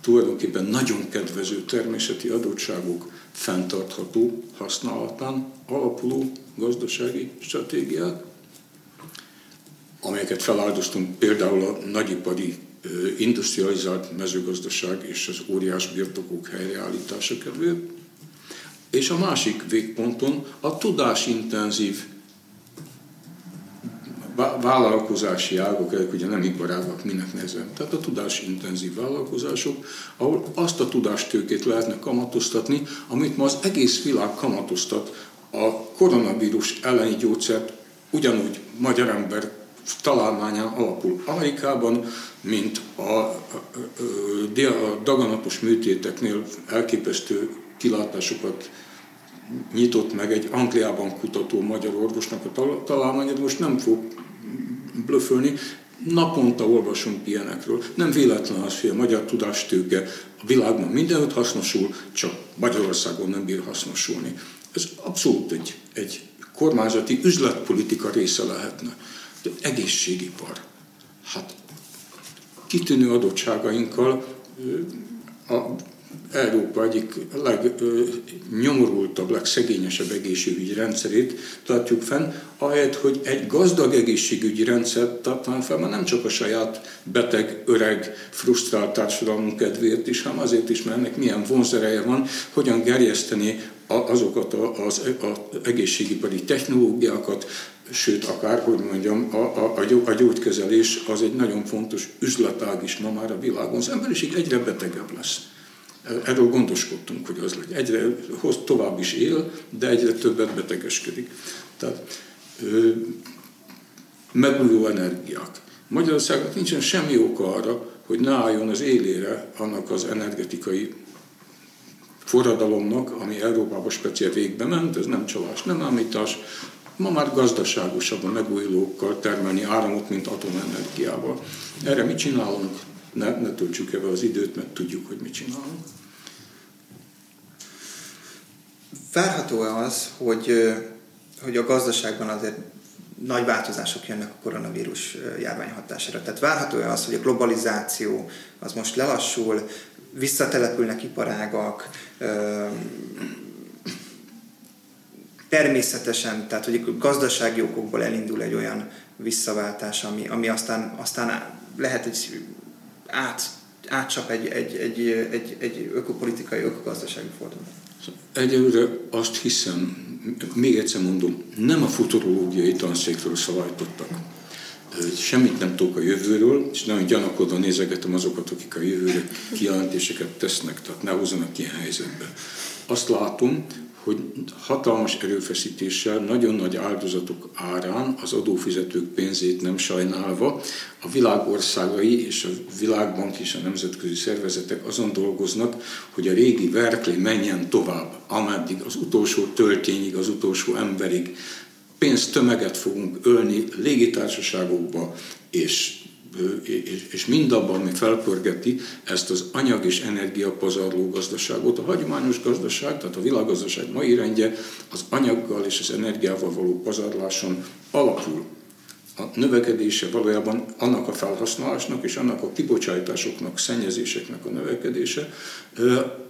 tulajdonképpen 0.00 0.64
nagyon 0.64 1.08
kedvező 1.08 1.62
természeti 1.64 2.28
adottságok 2.28 3.12
fenntartható 3.32 4.44
használatán 4.56 5.52
alapuló 5.66 6.32
gazdasági 6.54 7.30
stratégiák, 7.38 8.22
amelyeket 10.00 10.42
feláldoztunk 10.42 11.18
például 11.18 11.64
a 11.64 11.86
nagyipari 11.86 12.58
industrializált 13.18 14.16
mezőgazdaság 14.16 15.04
és 15.08 15.28
az 15.28 15.54
óriás 15.54 15.92
birtokok 15.92 16.48
helyreállítása 16.48 17.38
kedvéért. 17.38 17.90
És 18.90 19.10
a 19.10 19.18
másik 19.18 19.68
végponton 19.68 20.46
a 20.60 20.78
tudásintenzív 20.78 22.04
vállalkozási 24.60 25.56
ágok, 25.56 25.92
ezek 25.92 26.12
ugye 26.12 26.26
nem 26.26 26.42
iparágak, 26.42 27.04
minek 27.04 27.32
nehezen. 27.32 27.70
Tehát 27.76 27.92
a 27.92 28.00
tudásintenzív 28.00 28.94
vállalkozások, 28.94 29.86
ahol 30.16 30.44
azt 30.54 30.80
a 30.80 30.88
tudástőkét 30.88 31.64
lehetne 31.64 31.98
kamatoztatni, 31.98 32.82
amit 33.08 33.36
ma 33.36 33.44
az 33.44 33.58
egész 33.62 34.02
világ 34.02 34.34
kamatoztat 34.34 35.28
a 35.50 35.84
koronavírus 35.96 36.80
elleni 36.82 37.16
gyógyszert 37.16 37.72
ugyanúgy 38.10 38.60
magyar 38.78 39.08
ember 39.08 39.50
találmányán 40.02 40.66
alapul 40.66 41.22
Amerikában, 41.26 42.04
mint 42.40 42.80
a, 42.94 43.02
a, 43.02 43.36
a, 44.56 44.60
a 44.60 45.00
daganatos 45.04 45.60
műtéteknél 45.60 46.42
elképesztő 46.66 47.50
kilátásokat 47.76 48.70
nyitott 49.74 50.14
meg 50.14 50.32
egy 50.32 50.48
Angliában 50.50 51.18
kutató 51.18 51.60
magyar 51.60 51.94
orvosnak 51.94 52.44
a 52.44 52.82
találmánya, 52.84 53.32
de 53.32 53.40
most 53.40 53.58
nem 53.58 53.78
fog 53.78 53.98
blöfölni, 55.06 55.54
naponta 56.04 56.68
olvasunk 56.68 57.26
ilyenekről. 57.26 57.82
Nem 57.94 58.10
véletlen 58.10 58.60
az, 58.60 58.80
hogy 58.80 58.90
a 58.90 58.94
magyar 58.94 59.22
tudástőke 59.22 60.06
a 60.42 60.46
világban 60.46 60.88
mindenütt 60.88 61.32
hasznosul, 61.32 61.94
csak 62.12 62.32
Magyarországon 62.54 63.28
nem 63.28 63.44
bír 63.44 63.62
hasznosulni. 63.64 64.38
Ez 64.72 64.88
abszolút 64.96 65.52
egy, 65.52 65.74
egy 65.92 66.22
kormányzati 66.54 67.20
üzletpolitika 67.22 68.10
része 68.10 68.44
lehetne. 68.44 68.96
De 69.42 69.50
egészségipar. 69.60 70.60
Hát 71.24 71.54
kitűnő 72.66 73.12
adottságainkkal 73.12 74.24
a 75.48 75.54
Európa 76.32 76.84
egyik 76.84 77.14
legnyomorultabb, 77.42 79.30
legszegényesebb 79.30 80.10
egészségügyi 80.10 80.72
rendszerét 80.72 81.40
tartjuk 81.66 82.02
fenn, 82.02 82.32
ahelyett, 82.58 82.94
hogy 82.94 83.20
egy 83.24 83.46
gazdag 83.46 83.94
egészségügyi 83.94 84.64
rendszert 84.64 85.22
tartanánk 85.22 85.62
fel, 85.62 85.78
mert 85.78 85.90
nem 85.90 86.04
csak 86.04 86.24
a 86.24 86.28
saját 86.28 87.00
beteg, 87.02 87.62
öreg, 87.66 88.14
frusztrált 88.30 88.92
társadalmunk 88.92 89.56
kedvéért 89.56 90.06
is, 90.06 90.22
hanem 90.22 90.38
azért 90.38 90.68
is, 90.68 90.82
mert 90.82 90.96
ennek 90.98 91.16
milyen 91.16 91.44
vonzereje 91.48 92.02
van, 92.02 92.26
hogyan 92.52 92.82
gerjeszteni 92.82 93.60
azokat 93.86 94.54
az, 94.54 95.02
az 95.20 95.60
egészségipari 95.64 96.42
technológiákat, 96.42 97.46
sőt, 97.90 98.24
akár, 98.24 98.60
hogy 98.60 98.78
mondjam, 98.90 99.28
a, 99.32 99.36
a, 99.36 99.74
a 100.04 100.12
gyógykezelés 100.12 101.02
az 101.06 101.22
egy 101.22 101.34
nagyon 101.34 101.64
fontos 101.64 102.08
üzletág 102.18 102.82
is 102.82 102.96
ma 102.96 103.10
már 103.10 103.30
a 103.30 103.38
világon. 103.38 103.76
Az 103.76 103.88
emberiség 103.88 104.34
egyre 104.34 104.58
betegebb 104.58 105.16
lesz. 105.16 105.40
Erről 106.24 106.48
gondoskodtunk, 106.48 107.26
hogy 107.26 107.38
az 107.38 107.54
legyen. 107.54 107.78
Egyre 107.78 108.16
hoz, 108.40 108.58
tovább 108.64 108.98
is 108.98 109.12
él, 109.12 109.50
de 109.70 109.88
egyre 109.88 110.12
többet 110.12 110.54
betegeskedik. 110.54 111.30
Tehát 111.76 112.18
ö, 112.62 112.90
megújuló 114.32 114.86
energiák. 114.86 115.60
Magyarországnak 115.88 116.54
nincsen 116.54 116.80
semmi 116.80 117.18
oka 117.18 117.54
arra, 117.54 117.90
hogy 118.06 118.20
ne 118.20 118.30
álljon 118.30 118.68
az 118.68 118.80
élére 118.80 119.52
annak 119.56 119.90
az 119.90 120.04
energetikai 120.04 120.94
forradalomnak, 122.24 123.10
ami 123.10 123.40
Európába 123.40 123.90
speciál 123.90 124.30
végbe 124.30 124.64
ment, 124.64 124.96
ez 124.96 125.06
nem 125.06 125.26
csalás, 125.26 125.62
nem 125.62 125.82
ámítás, 125.82 126.38
ma 126.96 127.10
már 127.10 127.32
gazdaságosabb 127.34 128.24
a 128.24 128.28
megújulókkal 128.28 129.20
termelni 129.20 129.62
áramot, 129.62 130.08
mint 130.08 130.26
atomenergiával. 130.26 131.40
Erre 131.84 132.04
mit 132.04 132.18
csinálunk? 132.18 132.78
Ne, 133.12 133.30
ne 133.30 133.54
töltsük 133.54 133.92
ebbe 133.92 134.08
az 134.08 134.22
időt, 134.22 134.56
mert 134.56 134.68
tudjuk, 134.68 135.06
hogy 135.06 135.16
mit 135.16 135.32
csinálunk. 135.32 135.84
Várható-e 139.12 139.74
az, 139.74 140.10
hogy, 140.16 140.74
hogy 141.40 141.56
a 141.56 141.64
gazdaságban 141.64 142.28
azért 142.28 142.58
nagy 143.24 143.44
változások 143.44 144.08
jönnek 144.08 144.28
a 144.28 144.42
koronavírus 144.42 145.16
járvány 145.40 145.70
hatására. 145.70 146.22
Tehát 146.22 146.40
várható-e 146.40 146.90
az, 146.90 147.04
hogy 147.04 147.14
a 147.14 147.20
globalizáció 147.20 148.30
az 148.58 148.72
most 148.72 148.96
lelassul, 148.96 149.68
visszatelepülnek 150.10 151.02
iparágak, 151.02 151.88
természetesen, 155.48 156.48
tehát 156.48 156.64
hogy 156.64 156.98
gazdasági 156.98 157.62
okokból 157.62 158.04
elindul 158.04 158.42
egy 158.42 158.54
olyan 158.54 158.90
visszaváltás, 159.16 160.04
ami, 160.04 160.28
ami 160.28 160.48
aztán, 160.48 160.94
aztán 160.96 161.58
lehet 161.76 162.06
egy 162.06 162.42
át, 163.10 163.42
átcsap 163.88 164.30
egy, 164.30 164.46
egy, 164.46 164.74
egy, 164.74 165.08
egy, 165.30 165.56
egy 165.58 165.90
ökopolitikai, 165.94 166.60
ökogazdasági 166.60 167.28
fordulat. 167.38 167.66
Egyelőre 168.32 168.98
azt 169.10 169.36
hiszem, 169.36 170.06
még 170.54 170.76
egyszer 170.78 171.02
mondom, 171.02 171.42
nem 171.56 171.82
a 171.82 171.86
futurológiai 171.86 172.72
tanszékről 172.72 173.36
szavajtottak. 173.36 174.08
semmit 175.16 175.58
nem 175.58 175.76
tudok 175.76 175.96
a 175.96 176.00
jövőről, 176.00 176.68
és 176.72 176.84
nagyon 176.84 177.06
gyanakodva 177.06 177.58
nézegetem 177.58 178.14
azokat, 178.14 178.50
akik 178.50 178.76
a 178.76 178.80
jövőre 178.80 179.28
kijelentéseket 179.52 180.28
tesznek, 180.28 180.82
tehát 180.82 181.02
ne 181.02 181.10
hozzanak 181.10 181.58
ilyen 181.58 181.74
helyzetbe. 181.74 182.32
Azt 182.86 183.08
látom, 183.08 183.66
hogy 184.02 184.18
hatalmas 184.60 185.16
erőfeszítéssel, 185.22 186.18
nagyon 186.18 186.54
nagy 186.54 186.76
áldozatok 186.76 187.50
árán, 187.54 188.16
az 188.22 188.32
adófizetők 188.32 189.04
pénzét 189.04 189.62
nem 189.62 189.76
sajnálva, 189.78 190.60
a 191.02 191.10
világországai 191.10 192.26
és 192.26 192.44
a 192.44 192.48
világbank 192.80 193.36
és 193.36 193.54
a 193.54 193.58
nemzetközi 193.58 194.14
szervezetek 194.14 194.86
azon 194.86 195.12
dolgoznak, 195.12 195.82
hogy 196.10 196.28
a 196.28 196.32
régi 196.32 196.68
Verklé 196.68 197.16
menjen 197.16 197.70
tovább, 197.70 198.12
ameddig 198.26 198.82
az 198.86 198.96
utolsó 198.96 199.44
töltényig, 199.44 200.16
az 200.16 200.28
utolsó 200.28 200.74
emberig 200.74 201.36
pénztömeget 201.98 202.76
fogunk 202.76 203.18
ölni 203.22 203.64
légitársaságokba 203.76 205.14
és 205.50 206.02
és, 207.10 207.26
mindabban, 207.26 207.80
ami 207.80 207.90
felpörgeti 207.90 208.80
ezt 209.04 209.30
az 209.30 209.44
anyag 209.52 209.84
és 209.84 210.00
energiapazarló 210.00 211.10
gazdaságot. 211.10 211.78
A 211.78 211.82
hagyományos 211.82 212.42
gazdaság, 212.42 212.98
tehát 212.98 213.16
a 213.16 213.22
világgazdaság 213.22 213.92
mai 213.92 214.14
rendje 214.14 214.54
az 214.92 215.04
anyaggal 215.08 215.64
és 215.64 215.80
az 215.80 215.90
energiával 215.90 216.52
való 216.52 216.80
pazarláson 216.80 217.64
alapul. 217.90 218.44
A 219.16 219.22
növekedése 219.34 220.08
valójában 220.08 220.64
annak 220.78 221.08
a 221.08 221.12
felhasználásnak 221.12 222.04
és 222.04 222.16
annak 222.16 222.42
a 222.42 222.52
kibocsátásoknak, 222.52 223.58
szennyezéseknek 223.58 224.46
a 224.46 224.50
növekedése, 224.50 225.32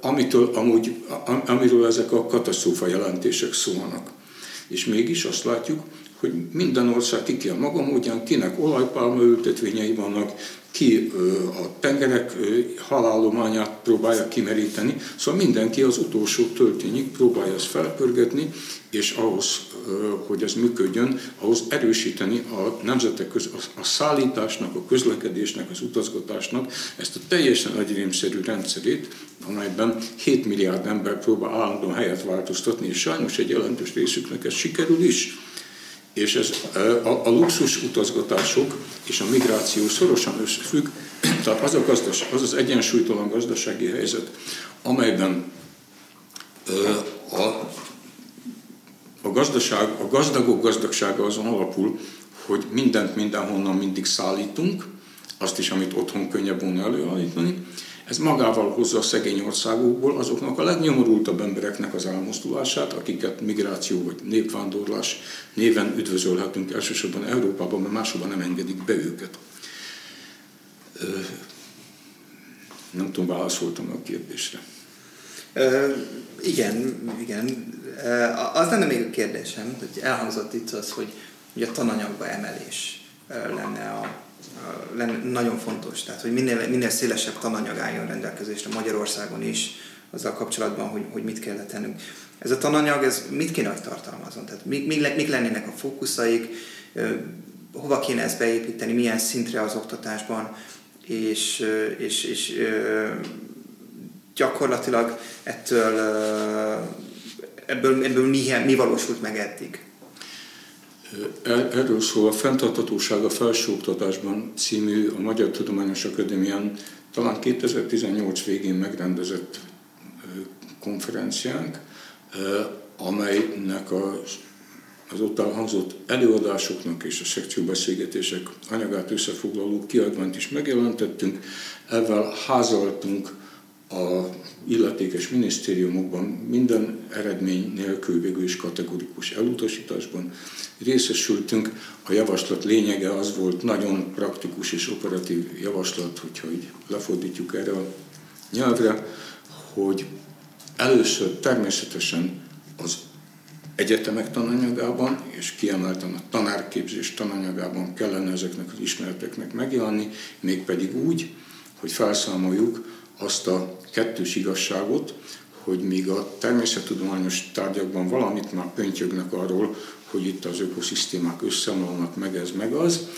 amitől 0.00 0.50
amúgy, 0.54 0.94
amiről 1.46 1.86
ezek 1.86 2.12
a 2.12 2.26
katasztrófa 2.26 2.86
jelentések 2.86 3.52
szólnak. 3.52 4.10
És 4.68 4.84
mégis 4.84 5.24
azt 5.24 5.44
látjuk, 5.44 5.82
hogy 6.20 6.32
minden 6.52 6.88
ország 6.88 7.22
ki 7.22 7.36
ki 7.36 7.48
a 7.48 7.54
maga 7.54 7.82
módján, 7.82 8.24
kinek 8.24 8.64
olajpálma 8.64 9.22
ültetvényei 9.22 9.94
vannak, 9.94 10.32
ki 10.70 11.12
a 11.46 11.80
tengerek 11.80 12.32
halállományát 12.78 13.78
próbálja 13.82 14.28
kimeríteni, 14.28 14.96
szóval 15.16 15.40
mindenki 15.40 15.82
az 15.82 15.98
utolsó 15.98 16.44
töltényig 16.44 17.10
próbálja 17.10 17.54
ezt 17.54 17.66
felpörgetni, 17.66 18.50
és 18.90 19.10
ahhoz, 19.10 19.60
hogy 20.26 20.42
ez 20.42 20.54
működjön, 20.54 21.20
ahhoz 21.40 21.62
erősíteni 21.68 22.44
a 22.50 22.84
nemzetek 22.84 23.28
köz, 23.28 23.48
a 23.80 23.84
szállításnak, 23.84 24.74
a 24.74 24.84
közlekedésnek, 24.88 25.70
az 25.70 25.80
utazgatásnak 25.80 26.72
ezt 26.96 27.16
a 27.16 27.20
teljesen 27.28 27.72
agyrémszerű 27.72 28.40
rendszerét, 28.44 29.14
amelyben 29.46 29.98
7 30.16 30.46
milliárd 30.46 30.86
ember 30.86 31.18
próbál 31.18 31.54
állandóan 31.54 31.94
helyet 31.94 32.24
változtatni, 32.24 32.88
és 32.88 32.98
sajnos 32.98 33.38
egy 33.38 33.48
jelentős 33.48 33.94
részüknek 33.94 34.44
ez 34.44 34.52
sikerül 34.52 35.02
is 35.02 35.47
és 36.12 36.34
ez, 36.34 36.50
a, 37.04 37.26
a 37.26 37.30
luxus 37.30 37.82
utazgatások 37.82 38.76
és 39.04 39.20
a 39.20 39.30
migráció 39.30 39.88
szorosan 39.88 40.40
összefügg, 40.40 40.88
tehát 41.42 41.62
az, 41.62 41.74
a 41.74 41.84
gazdas, 41.86 42.24
az 42.32 42.42
az 42.42 42.54
egyensúlytalan 42.54 43.28
gazdasági 43.28 43.86
helyzet, 43.86 44.30
amelyben 44.82 45.52
a, 47.30 47.42
a, 49.22 49.32
gazdaság, 49.32 49.88
a 50.00 50.08
gazdagok 50.08 50.62
gazdagsága 50.62 51.24
azon 51.24 51.46
alapul, 51.46 51.98
hogy 52.46 52.64
mindent 52.70 53.16
mindenhonnan 53.16 53.76
mindig 53.76 54.04
szállítunk, 54.04 54.86
azt 55.38 55.58
is, 55.58 55.70
amit 55.70 55.92
otthon 55.96 56.28
könnyebb 56.28 56.60
volna 56.60 56.82
előállítani, 56.82 57.66
ez 58.08 58.18
magával 58.18 58.70
hozza 58.70 58.98
a 58.98 59.02
szegény 59.02 59.40
országokból 59.40 60.18
azoknak 60.18 60.58
a 60.58 60.62
legnyomorultabb 60.62 61.40
embereknek 61.40 61.94
az 61.94 62.06
elmozdulását, 62.06 62.92
akiket 62.92 63.40
migráció 63.40 64.04
vagy 64.04 64.20
népvándorlás 64.22 65.20
néven 65.54 65.94
üdvözölhetünk 65.96 66.72
elsősorban 66.72 67.24
Európában, 67.24 67.80
mert 67.80 67.92
máshova 67.92 68.26
nem 68.26 68.40
engedik 68.40 68.84
be 68.84 68.92
őket. 68.92 69.38
Nem 72.90 73.12
tudom, 73.12 73.26
válaszoltam 73.26 73.90
a 73.90 74.02
kérdésre. 74.02 74.58
Ö, 75.52 75.92
igen, 76.42 77.00
igen. 77.20 77.74
Az 78.54 78.68
lenne 78.68 78.86
még 78.86 79.02
a 79.02 79.10
kérdésem, 79.10 79.76
hogy 79.78 80.02
elhangzott 80.02 80.54
itt 80.54 80.70
az, 80.70 80.90
hogy, 80.90 81.12
hogy 81.52 81.62
a 81.62 81.72
tananyagba 81.72 82.28
emelés 82.28 83.06
lenne 83.28 83.90
a 83.90 84.27
lenne 84.96 85.30
nagyon 85.30 85.58
fontos, 85.58 86.02
tehát 86.02 86.20
hogy 86.20 86.32
minél, 86.32 86.68
minél 86.68 86.90
szélesebb 86.90 87.38
tananyag 87.38 87.78
álljon 87.78 88.06
rendelkezésre 88.06 88.70
Magyarországon 88.74 89.42
is, 89.42 89.70
azzal 90.10 90.32
kapcsolatban, 90.32 90.88
hogy, 90.88 91.04
hogy 91.10 91.24
mit 91.24 91.38
kell 91.38 91.56
tennünk. 91.56 92.00
Ez 92.38 92.50
a 92.50 92.58
tananyag, 92.58 93.04
ez 93.04 93.24
mit 93.30 93.50
kéne, 93.50 93.68
hogy 93.68 93.80
tartalmazon? 93.80 94.44
Tehát 94.44 94.64
mik, 94.64 94.86
mik, 94.86 95.16
mik 95.16 95.28
lennének 95.28 95.68
a 95.68 95.72
fókuszaik, 95.76 96.48
hova 97.72 98.00
kéne 98.00 98.22
ezt 98.22 98.38
beépíteni, 98.38 98.92
milyen 98.92 99.18
szintre 99.18 99.62
az 99.62 99.74
oktatásban, 99.74 100.56
és, 101.06 101.66
és, 101.98 102.24
és 102.24 102.52
gyakorlatilag 104.34 105.18
ettől, 105.42 105.98
ebből, 107.66 108.04
ebből 108.04 108.28
mi, 108.28 108.46
mi 108.64 108.74
valósult 108.74 109.22
meg 109.22 109.38
eddig? 109.38 109.87
Erről 111.72 112.00
szól 112.00 112.28
a 112.28 112.32
Fenntartatóság 112.32 113.24
a 113.24 113.30
felsőoktatásban 113.30 114.52
című 114.56 115.08
a 115.08 115.20
Magyar 115.20 115.48
Tudományos 115.48 116.04
Akadémián 116.04 116.76
talán 117.12 117.40
2018 117.40 118.44
végén 118.44 118.74
megrendezett 118.74 119.60
konferenciánk, 120.80 121.78
amelynek 122.96 123.90
a, 123.90 124.22
az 125.12 125.20
ott 125.20 125.38
elhangzott 125.38 126.10
előadásoknak 126.10 127.04
és 127.04 127.20
a 127.20 127.24
szekcióbeszélgetések 127.24 128.48
anyagát 128.70 129.10
összefoglaló 129.10 129.86
kiadványt 129.86 130.36
is 130.36 130.48
megjelentettünk. 130.48 131.38
Ezzel 131.90 132.34
házaltunk 132.46 133.34
a 133.88 134.28
illetékes 134.68 135.28
minisztériumokban 135.28 136.24
minden 136.24 136.98
eredmény 137.10 137.72
nélkül 137.76 138.20
végül 138.20 138.42
is 138.42 138.56
kategorikus 138.56 139.32
elutasításban 139.32 140.32
részesültünk. 140.78 141.72
A 142.02 142.12
javaslat 142.12 142.64
lényege 142.64 143.14
az 143.14 143.36
volt, 143.36 143.62
nagyon 143.62 144.12
praktikus 144.14 144.72
és 144.72 144.90
operatív 144.90 145.50
javaslat, 145.62 146.18
hogyha 146.18 146.50
így 146.50 146.68
lefordítjuk 146.86 147.54
erre 147.54 147.72
a 147.72 147.94
nyelvre, 148.52 149.06
hogy 149.72 150.06
először 150.76 151.28
természetesen 151.28 152.40
az 152.82 152.96
egyetemek 153.74 154.30
tananyagában, 154.30 155.22
és 155.30 155.52
kiemelten 155.52 156.14
a 156.14 156.22
tanárképzés 156.30 157.14
tananyagában 157.14 157.94
kellene 157.94 158.30
ezeknek 158.32 158.72
az 158.72 158.80
ismereteknek 158.80 159.52
megjelenni, 159.52 160.08
mégpedig 160.40 160.96
úgy, 160.96 161.30
hogy 161.80 161.92
felszámoljuk 161.92 162.84
azt 163.18 163.46
a 163.46 163.78
kettős 163.92 164.36
igazságot, 164.36 165.14
hogy 165.62 165.80
míg 165.80 166.08
a 166.08 166.28
természettudományos 166.38 167.50
tárgyakban 167.54 168.08
valamit 168.08 168.52
már 168.52 168.74
pöntyögnek 168.74 169.32
arról, 169.32 169.76
hogy 170.10 170.26
itt 170.26 170.44
az 170.44 170.60
ökoszisztémák 170.60 171.42
összeomlanak, 171.42 172.16
meg 172.16 172.36
ez, 172.36 172.50
meg 172.50 172.72
az, 172.72 173.08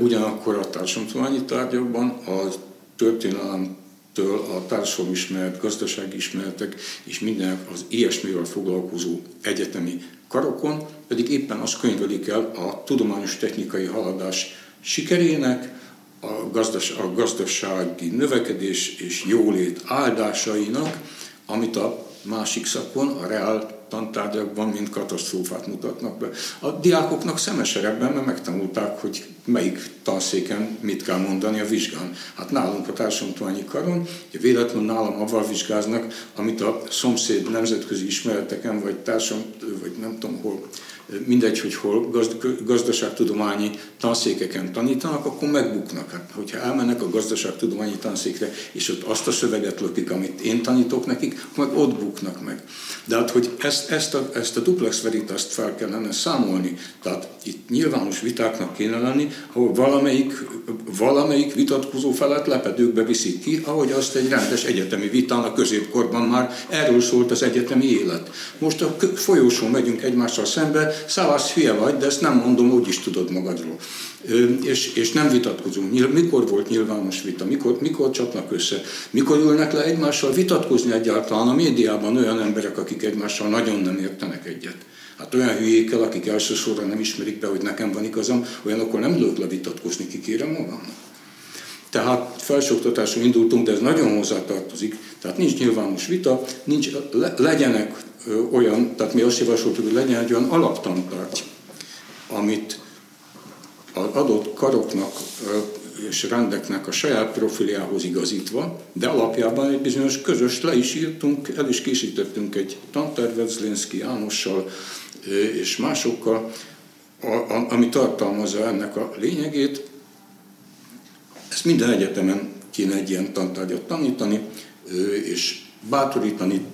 ugyanakkor 0.00 0.54
a 0.54 0.70
társadalmi 0.70 1.42
tárgyakban 1.42 2.08
a 2.08 2.48
történelemtől 2.96 4.38
a 4.38 4.66
társadalomismeret, 4.66 5.60
gazdasági 5.60 6.16
ismeretek 6.16 6.80
és 7.04 7.20
minden 7.20 7.66
az 7.72 7.84
ilyesmivel 7.88 8.44
foglalkozó 8.44 9.20
egyetemi 9.42 10.02
karokon 10.28 10.86
pedig 11.06 11.30
éppen 11.30 11.58
azt 11.58 11.80
könyvelik 11.80 12.28
el 12.28 12.40
a 12.40 12.82
tudományos 12.84 13.36
technikai 13.36 13.84
haladás 13.84 14.46
sikerének, 14.80 15.81
a, 16.22 16.50
gazdas, 16.52 16.90
a 16.90 17.12
gazdasági 17.12 18.08
növekedés 18.08 18.96
és 18.98 19.24
jólét 19.28 19.80
áldásainak, 19.86 20.98
amit 21.46 21.76
a 21.76 22.06
másik 22.22 22.66
szakon, 22.66 23.08
a 23.08 23.26
reál 23.26 23.80
tantárgyakban, 23.88 24.68
mint 24.68 24.90
katasztrófát 24.90 25.66
mutatnak 25.66 26.18
be. 26.18 26.28
A 26.58 26.70
diákoknak 26.70 27.38
szemeserebben, 27.38 28.12
mert 28.12 28.26
megtanulták, 28.26 29.00
hogy 29.00 29.24
melyik 29.44 29.90
tanszéken 30.02 30.78
mit 30.80 31.02
kell 31.02 31.18
mondani 31.18 31.60
a 31.60 31.66
vizsgán. 31.66 32.14
Hát 32.34 32.50
nálunk 32.50 32.88
a 32.88 32.92
társadalmi 32.92 33.64
karon, 33.64 34.06
hogy 34.30 34.40
véletlenül 34.40 34.86
nálam 34.86 35.20
avval 35.20 35.46
vizsgáznak, 35.46 36.28
amit 36.36 36.60
a 36.60 36.82
szomszéd 36.90 37.50
nemzetközi 37.50 38.06
ismereteken, 38.06 38.80
vagy 38.80 38.96
társam, 38.96 39.42
vagy 39.80 39.92
nem 40.00 40.18
tudom 40.18 40.40
hol 40.40 40.68
mindegy, 41.26 41.60
hogy 41.60 41.74
hol 41.74 42.10
gazdaságtudományi 42.64 43.70
tanszékeken 44.00 44.72
tanítanak, 44.72 45.24
akkor 45.26 45.50
megbuknak. 45.50 46.10
Hát, 46.10 46.30
hogyha 46.34 46.58
elmennek 46.58 47.02
a 47.02 47.10
gazdaságtudományi 47.10 47.96
tanszékre, 48.00 48.52
és 48.72 48.88
ott 48.88 49.02
azt 49.02 49.26
a 49.26 49.32
szöveget 49.32 49.80
lökik, 49.80 50.10
amit 50.10 50.40
én 50.40 50.62
tanítok 50.62 51.06
nekik, 51.06 51.46
meg 51.56 51.78
ott 51.78 51.98
buknak 51.98 52.44
meg. 52.44 52.62
De 53.04 53.16
hát, 53.16 53.30
hogy 53.30 53.50
ezt, 53.58 53.90
ezt, 53.90 54.14
a, 54.14 54.30
ezt 54.34 54.56
a 54.56 54.60
duplex 54.60 55.00
veritaszt 55.00 55.52
fel 55.52 55.74
kellene 55.74 56.12
számolni, 56.12 56.76
tehát 57.02 57.28
itt 57.42 57.68
nyilvános 57.68 58.20
vitáknak 58.20 58.76
kéne 58.76 58.98
lenni, 58.98 59.28
ahol 59.52 59.72
valamelyik, 59.72 60.32
valamelyik 60.98 61.54
vitatkozó 61.54 62.10
felet 62.10 62.46
lepedőkbe 62.46 63.02
viszik 63.02 63.40
ki, 63.40 63.62
ahogy 63.64 63.92
azt 63.92 64.14
egy 64.14 64.28
rendes 64.28 64.64
egyetemi 64.64 65.08
vitán 65.08 65.42
a 65.42 65.52
középkorban 65.52 66.22
már 66.22 66.54
erről 66.68 67.00
szólt 67.00 67.30
az 67.30 67.42
egyetemi 67.42 67.84
élet. 67.84 68.30
Most 68.58 68.82
a 68.82 68.96
folyósón 69.14 69.70
megyünk 69.70 70.02
egymással 70.02 70.44
szembe, 70.44 70.91
szávasz 71.06 71.50
hülye 71.50 71.72
vagy, 71.72 71.96
de 71.96 72.06
ezt 72.06 72.20
nem 72.20 72.34
mondom, 72.34 72.70
úgy 72.70 72.88
is 72.88 72.98
tudod 72.98 73.30
magadról. 73.30 73.76
És, 74.62 74.94
és 74.94 75.12
nem 75.12 75.28
vitatkozunk. 75.28 76.12
Mikor 76.12 76.48
volt 76.48 76.68
nyilvános 76.68 77.22
vita? 77.22 77.44
Mikor, 77.44 77.76
mikor 77.80 78.10
csapnak 78.10 78.52
össze? 78.52 78.80
Mikor 79.10 79.38
ülnek 79.38 79.72
le 79.72 79.84
egymással 79.84 80.32
vitatkozni 80.32 80.92
egyáltalán 80.92 81.48
a 81.48 81.54
médiában 81.54 82.16
olyan 82.16 82.40
emberek, 82.40 82.78
akik 82.78 83.02
egymással 83.02 83.48
nagyon 83.48 83.80
nem 83.80 83.98
értenek 83.98 84.46
egyet? 84.46 84.76
Hát 85.18 85.34
olyan 85.34 85.56
hülyékkel, 85.56 86.02
akik 86.02 86.26
elsősorban 86.26 86.86
nem 86.86 87.00
ismerik 87.00 87.38
be, 87.38 87.46
hogy 87.46 87.62
nekem 87.62 87.92
van 87.92 88.04
igazam, 88.04 88.46
olyanokkal 88.62 89.00
nem 89.00 89.18
lők 89.18 89.38
le 89.38 89.46
vitatkozni, 89.46 90.06
kikérem 90.06 90.48
magamnak. 90.48 91.11
Tehát 91.92 92.42
felsőoktatásra 92.42 93.20
indultunk, 93.20 93.66
de 93.66 93.72
ez 93.72 93.80
nagyon 93.80 94.16
hozzátartozik. 94.16 94.96
Tehát 95.20 95.38
nincs 95.38 95.58
nyilvános 95.58 96.06
vita, 96.06 96.42
nincs, 96.64 96.90
le, 97.10 97.34
legyenek 97.36 98.02
ö, 98.26 98.40
olyan, 98.52 98.96
tehát 98.96 99.14
mi 99.14 99.20
azt 99.20 99.38
javasoltuk, 99.38 99.84
hogy 99.84 99.92
legyen 99.92 100.24
egy 100.24 100.32
olyan 100.32 100.48
alaptantárgy, 100.48 101.42
amit 102.28 102.78
az 103.94 104.06
adott 104.12 104.54
karoknak 104.54 105.12
ö, 105.46 105.58
és 106.08 106.22
rendeknek 106.22 106.86
a 106.86 106.92
saját 106.92 107.32
profiljához 107.32 108.04
igazítva, 108.04 108.80
de 108.92 109.06
alapjában 109.06 109.70
egy 109.70 109.80
bizonyos 109.80 110.20
közös 110.20 110.62
le 110.62 110.76
is 110.76 110.94
írtunk, 110.94 111.48
el 111.56 111.68
is 111.68 111.80
készítettünk 111.80 112.54
egy 112.54 112.76
tantervet 112.90 113.48
Zlinszki 113.48 113.98
Jánossal, 113.98 114.70
és 115.60 115.76
másokkal, 115.76 116.52
ami 117.68 117.88
tartalmazza 117.88 118.66
ennek 118.66 118.96
a 118.96 119.12
lényegét. 119.18 119.90
Ezt 121.52 121.64
minden 121.64 121.90
egyetemen 121.90 122.52
kéne 122.70 122.94
egy 122.94 123.10
ilyen 123.10 123.32
tantárgyat 123.32 123.82
tanítani, 123.82 124.40
és 125.24 125.62
bátorítani, 125.88 126.66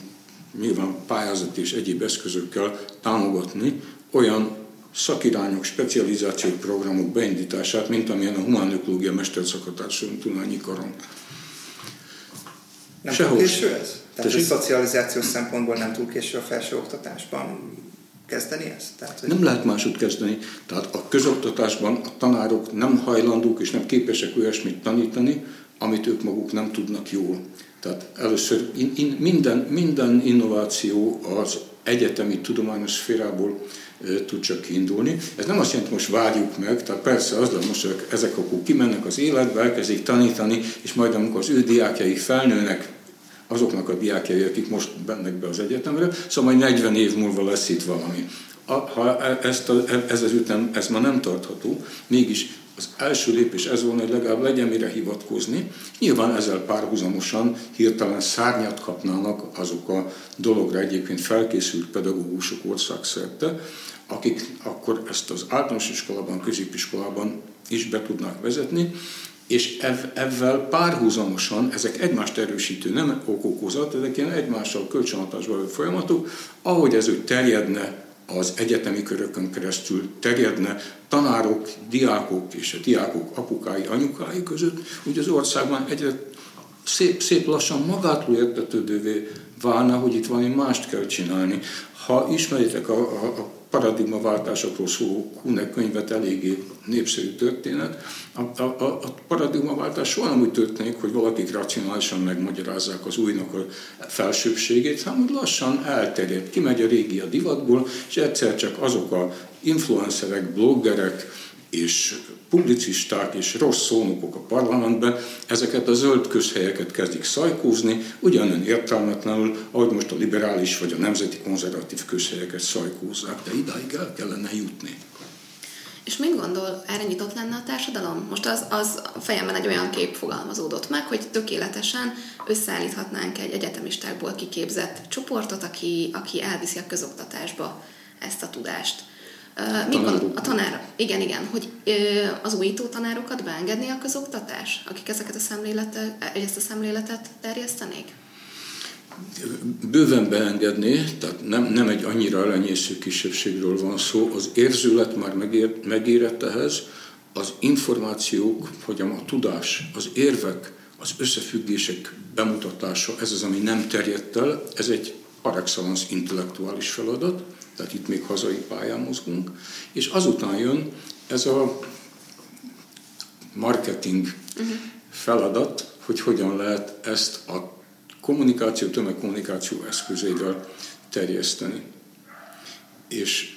nyilván 0.60 0.96
pályázat 1.06 1.56
és 1.56 1.72
egyéb 1.72 2.02
eszközökkel 2.02 2.80
támogatni 3.00 3.80
olyan 4.10 4.56
szakirányok, 4.94 5.64
specializációk 5.64 6.60
programok 6.60 7.12
beindítását, 7.12 7.88
mint 7.88 8.10
amilyen 8.10 8.34
a 8.34 8.40
humánökológia 8.40 9.12
mesterszakatársadalmi 9.12 10.20
tudományi 10.20 10.56
karon. 10.56 10.94
Nem 13.02 13.14
Sehol. 13.14 13.36
túl 13.36 13.46
késő 13.46 13.74
ez? 13.74 14.02
Tehát 14.14 14.34
a 14.34 14.40
szocializációs 14.40 15.24
szempontból 15.24 15.76
nem 15.76 15.92
túl 15.92 16.08
késő 16.08 16.38
a 16.38 16.40
felsőoktatásban 16.40 17.76
kezdeni 18.28 18.74
ezt? 18.76 18.88
Tehát, 18.98 19.20
hogy... 19.20 19.28
Nem 19.28 19.44
lehet 19.44 19.64
máshogy 19.64 19.96
kezdeni. 19.96 20.38
Tehát 20.66 20.94
a 20.94 21.08
közoktatásban 21.08 22.00
a 22.04 22.16
tanárok 22.18 22.72
nem 22.72 22.98
hajlandók 22.98 23.60
és 23.60 23.70
nem 23.70 23.86
képesek 23.86 24.36
olyasmit 24.36 24.82
tanítani, 24.82 25.44
amit 25.78 26.06
ők 26.06 26.22
maguk 26.22 26.52
nem 26.52 26.72
tudnak 26.72 27.10
jól. 27.10 27.40
Tehát 27.80 28.06
először 28.16 28.70
in, 28.76 28.92
in, 28.96 29.16
minden, 29.18 29.58
minden 29.58 30.22
innováció 30.24 31.20
az 31.40 31.58
egyetemi 31.82 32.38
tudományos 32.38 32.90
szférából 32.90 33.66
e, 34.04 34.24
tud 34.24 34.40
csak 34.40 34.60
kiindulni. 34.60 35.16
Ez 35.36 35.46
nem 35.46 35.58
azt 35.58 35.72
jelenti, 35.72 35.94
hogy 35.94 36.02
most 36.02 36.22
várjuk 36.22 36.58
meg, 36.58 36.82
tehát 36.82 37.02
persze 37.02 37.36
az, 37.36 37.48
hogy 37.48 37.66
most 37.66 37.86
ezek 38.12 38.38
akkor 38.38 38.62
kimennek 38.62 39.06
az 39.06 39.18
életbe, 39.18 39.60
elkezdik 39.60 40.02
tanítani, 40.02 40.60
és 40.82 40.92
majd 40.92 41.14
amikor 41.14 41.40
az 41.40 41.48
ő 41.48 41.62
diákjaik 41.62 42.18
felnőnek, 42.18 42.88
azoknak 43.48 43.88
a 43.88 43.94
diákjai, 43.94 44.42
akik 44.42 44.68
most 44.68 44.98
bennek 45.06 45.34
be 45.34 45.48
az 45.48 45.58
egyetemre, 45.58 46.08
szóval 46.28 46.54
majd 46.54 46.72
40 46.72 46.94
év 46.94 47.16
múlva 47.16 47.44
lesz 47.44 47.68
itt 47.68 47.82
valami. 47.82 48.28
A, 48.64 48.72
ha 48.72 49.22
e, 49.22 49.38
ezt 49.42 49.68
a, 49.68 49.84
e, 49.88 50.04
ez 50.08 50.22
az 50.22 50.32
ütem, 50.32 50.70
ez 50.74 50.88
ma 50.88 50.98
nem 50.98 51.20
tartható, 51.20 51.84
mégis 52.06 52.46
az 52.76 52.88
első 52.96 53.32
lépés 53.32 53.66
ez 53.66 53.84
volna, 53.84 54.00
hogy 54.00 54.10
legalább 54.10 54.42
legyen 54.42 54.68
mire 54.68 54.88
hivatkozni. 54.88 55.70
Nyilván 55.98 56.36
ezzel 56.36 56.58
párhuzamosan 56.58 57.56
hirtelen 57.76 58.20
szárnyat 58.20 58.80
kapnának 58.80 59.58
azok 59.58 59.88
a 59.88 60.12
dologra 60.36 60.78
egyébként 60.78 61.20
felkészült 61.20 61.86
pedagógusok 61.86 62.58
országszerte, 62.66 63.60
akik 64.06 64.46
akkor 64.62 65.02
ezt 65.10 65.30
az 65.30 65.44
általános 65.48 65.90
iskolában, 65.90 66.40
középiskolában 66.40 67.40
is 67.68 67.88
be 67.88 68.02
tudnák 68.02 68.40
vezetni, 68.40 68.94
és 69.48 69.78
ezzel 70.14 70.66
párhuzamosan 70.70 71.70
ezek 71.72 72.00
egymást 72.00 72.38
erősítő, 72.38 72.90
nem 72.90 73.22
okokozat, 73.24 73.94
ezek 73.94 74.16
ilyen 74.16 74.32
egymással 74.32 74.88
kölcsönhatásban 74.88 75.68
folyamatok, 75.68 76.30
ahogy 76.62 76.94
ez 76.94 77.08
úgy 77.08 77.24
terjedne 77.24 78.06
az 78.26 78.52
egyetemi 78.56 79.02
körökön 79.02 79.50
keresztül 79.50 80.08
terjedne 80.20 80.80
tanárok, 81.08 81.68
diákok 81.90 82.54
és 82.54 82.74
a 82.74 82.82
diákok 82.84 83.38
apukái, 83.38 83.84
anyukái 83.90 84.42
között, 84.42 84.76
úgy 85.04 85.18
az 85.18 85.28
országban 85.28 85.86
egyre 85.88 86.18
szép, 86.84 87.22
szép 87.22 87.46
lassan 87.46 87.80
magától 87.80 88.36
értetődővé 88.36 89.30
válna, 89.60 89.96
hogy 89.96 90.14
itt 90.14 90.26
valami 90.26 90.48
mást 90.48 90.88
kell 90.88 91.06
csinálni. 91.06 91.60
Ha 92.06 92.28
ismeritek 92.30 92.88
a, 92.88 92.98
a, 92.98 93.26
a 93.26 93.50
paradigmaváltásokról 93.70 94.86
szóló 94.86 95.32
Kunek 95.42 95.72
könyvet 95.72 96.10
eléggé 96.10 96.64
népszerű 96.86 97.34
történet. 97.34 98.04
A, 98.34 98.62
a, 98.62 98.84
a 98.84 99.14
paradigmaváltás 99.28 100.08
soha 100.08 100.28
nem 100.28 100.40
úgy 100.40 100.52
történik, 100.52 101.00
hogy 101.00 101.12
valakik 101.12 101.52
racionálisan 101.52 102.20
megmagyarázzák 102.20 103.06
az 103.06 103.16
újnak 103.16 103.54
a 103.54 103.66
felsőbségét, 104.08 105.02
hanem 105.02 105.20
hogy 105.20 105.34
lassan 105.34 105.84
elterjed, 105.86 106.50
kimegy 106.50 106.82
a 106.82 106.86
régi 106.86 107.20
a 107.20 107.26
divatból, 107.26 107.86
és 108.08 108.16
egyszer 108.16 108.56
csak 108.56 108.82
azok 108.82 109.12
a 109.12 109.34
influencerek, 109.60 110.54
bloggerek, 110.54 111.26
és 111.70 112.18
publicisták 112.50 113.34
és 113.34 113.54
rossz 113.54 113.86
szónokok 113.86 114.34
a 114.34 114.38
parlamentben 114.38 115.16
ezeket 115.46 115.88
a 115.88 115.94
zöld 115.94 116.28
közhelyeket 116.28 116.90
kezdik 116.90 117.24
szajkózni, 117.24 118.04
ugyanolyan 118.20 118.64
értelmetlenül, 118.64 119.56
ahogy 119.70 119.90
most 119.90 120.12
a 120.12 120.16
liberális 120.16 120.78
vagy 120.78 120.92
a 120.92 120.96
nemzeti 120.96 121.38
konzervatív 121.38 122.04
közhelyeket 122.04 122.60
szajkózzák, 122.60 123.42
de 123.44 123.54
idáig 123.54 123.94
el 123.94 124.12
kellene 124.16 124.50
jutni. 124.54 124.98
És 126.04 126.16
mit 126.16 126.36
gondol, 126.36 126.82
erre 126.86 127.02
nyitott 127.02 127.34
lenne 127.34 127.54
a 127.54 127.62
társadalom? 127.66 128.26
Most 128.28 128.46
az, 128.46 128.64
az 128.70 129.02
a 129.14 129.20
fejemben 129.20 129.54
egy 129.54 129.66
olyan 129.66 129.90
kép 129.90 130.14
fogalmazódott 130.14 130.88
meg, 130.88 131.06
hogy 131.06 131.30
tökéletesen 131.30 132.14
összeállíthatnánk 132.46 133.38
egy 133.38 133.52
egyetemistákból 133.52 134.34
kiképzett 134.34 135.08
csoportot, 135.08 135.62
aki, 135.62 136.10
aki 136.12 136.42
elviszi 136.42 136.78
a 136.78 136.86
közoktatásba 136.86 137.84
ezt 138.18 138.42
a 138.42 138.50
tudást. 138.50 139.02
Mit 139.88 140.02
gondol, 140.02 140.32
a 140.34 140.40
tanár, 140.40 140.88
igen, 140.96 141.20
igen, 141.20 141.46
hogy 141.50 141.68
az 142.42 142.54
újító 142.54 142.84
tanárokat 142.84 143.44
beengedni 143.44 143.88
a 143.88 143.98
közoktatás, 143.98 144.82
akik 144.90 145.08
ezeket 145.08 145.34
a 145.34 145.38
szemléletet, 145.38 146.34
ezt 146.34 146.56
a 146.56 146.60
szemléletet 146.60 147.28
terjesztenék? 147.40 148.04
Bőven 149.90 150.28
beengedni, 150.28 151.04
tehát 151.20 151.48
nem, 151.48 151.64
nem 151.64 151.88
egy 151.88 152.04
annyira 152.04 152.44
elenyésző 152.44 152.98
kisebbségről 152.98 153.78
van 153.80 153.98
szó, 153.98 154.30
az 154.34 154.50
érzület 154.54 155.16
már 155.16 155.34
megér, 155.34 155.80
megérett 155.84 156.42
ehhez, 156.42 156.82
az 157.32 157.52
információk, 157.58 158.68
hogy 158.84 159.00
a 159.00 159.24
tudás, 159.26 159.90
az 159.94 160.08
érvek, 160.12 160.72
az 160.98 161.10
összefüggések 161.18 162.14
bemutatása, 162.34 163.14
ez 163.20 163.32
az, 163.32 163.42
ami 163.42 163.58
nem 163.58 163.88
terjedt 163.88 164.36
el, 164.36 164.62
ez 164.74 164.88
egy 164.88 165.14
par 165.42 165.56
excellence 165.56 166.04
intellektuális 166.08 166.90
feladat, 166.90 167.42
tehát 167.78 167.94
itt 167.94 168.08
még 168.08 168.22
hazai 168.22 168.64
pályán 168.68 169.00
mozgunk, 169.00 169.50
és 169.92 170.06
azután 170.06 170.58
jön 170.58 170.92
ez 171.26 171.46
a 171.46 171.78
marketing 173.54 174.34
uh-huh. 174.56 174.76
feladat, 175.10 175.96
hogy 176.04 176.20
hogyan 176.20 176.56
lehet 176.56 177.06
ezt 177.06 177.48
a 177.48 177.82
kommunikáció, 178.20 178.88
tömegkommunikáció 178.88 179.84
eszközével 179.88 180.68
terjeszteni. 181.10 181.82
És 183.08 183.56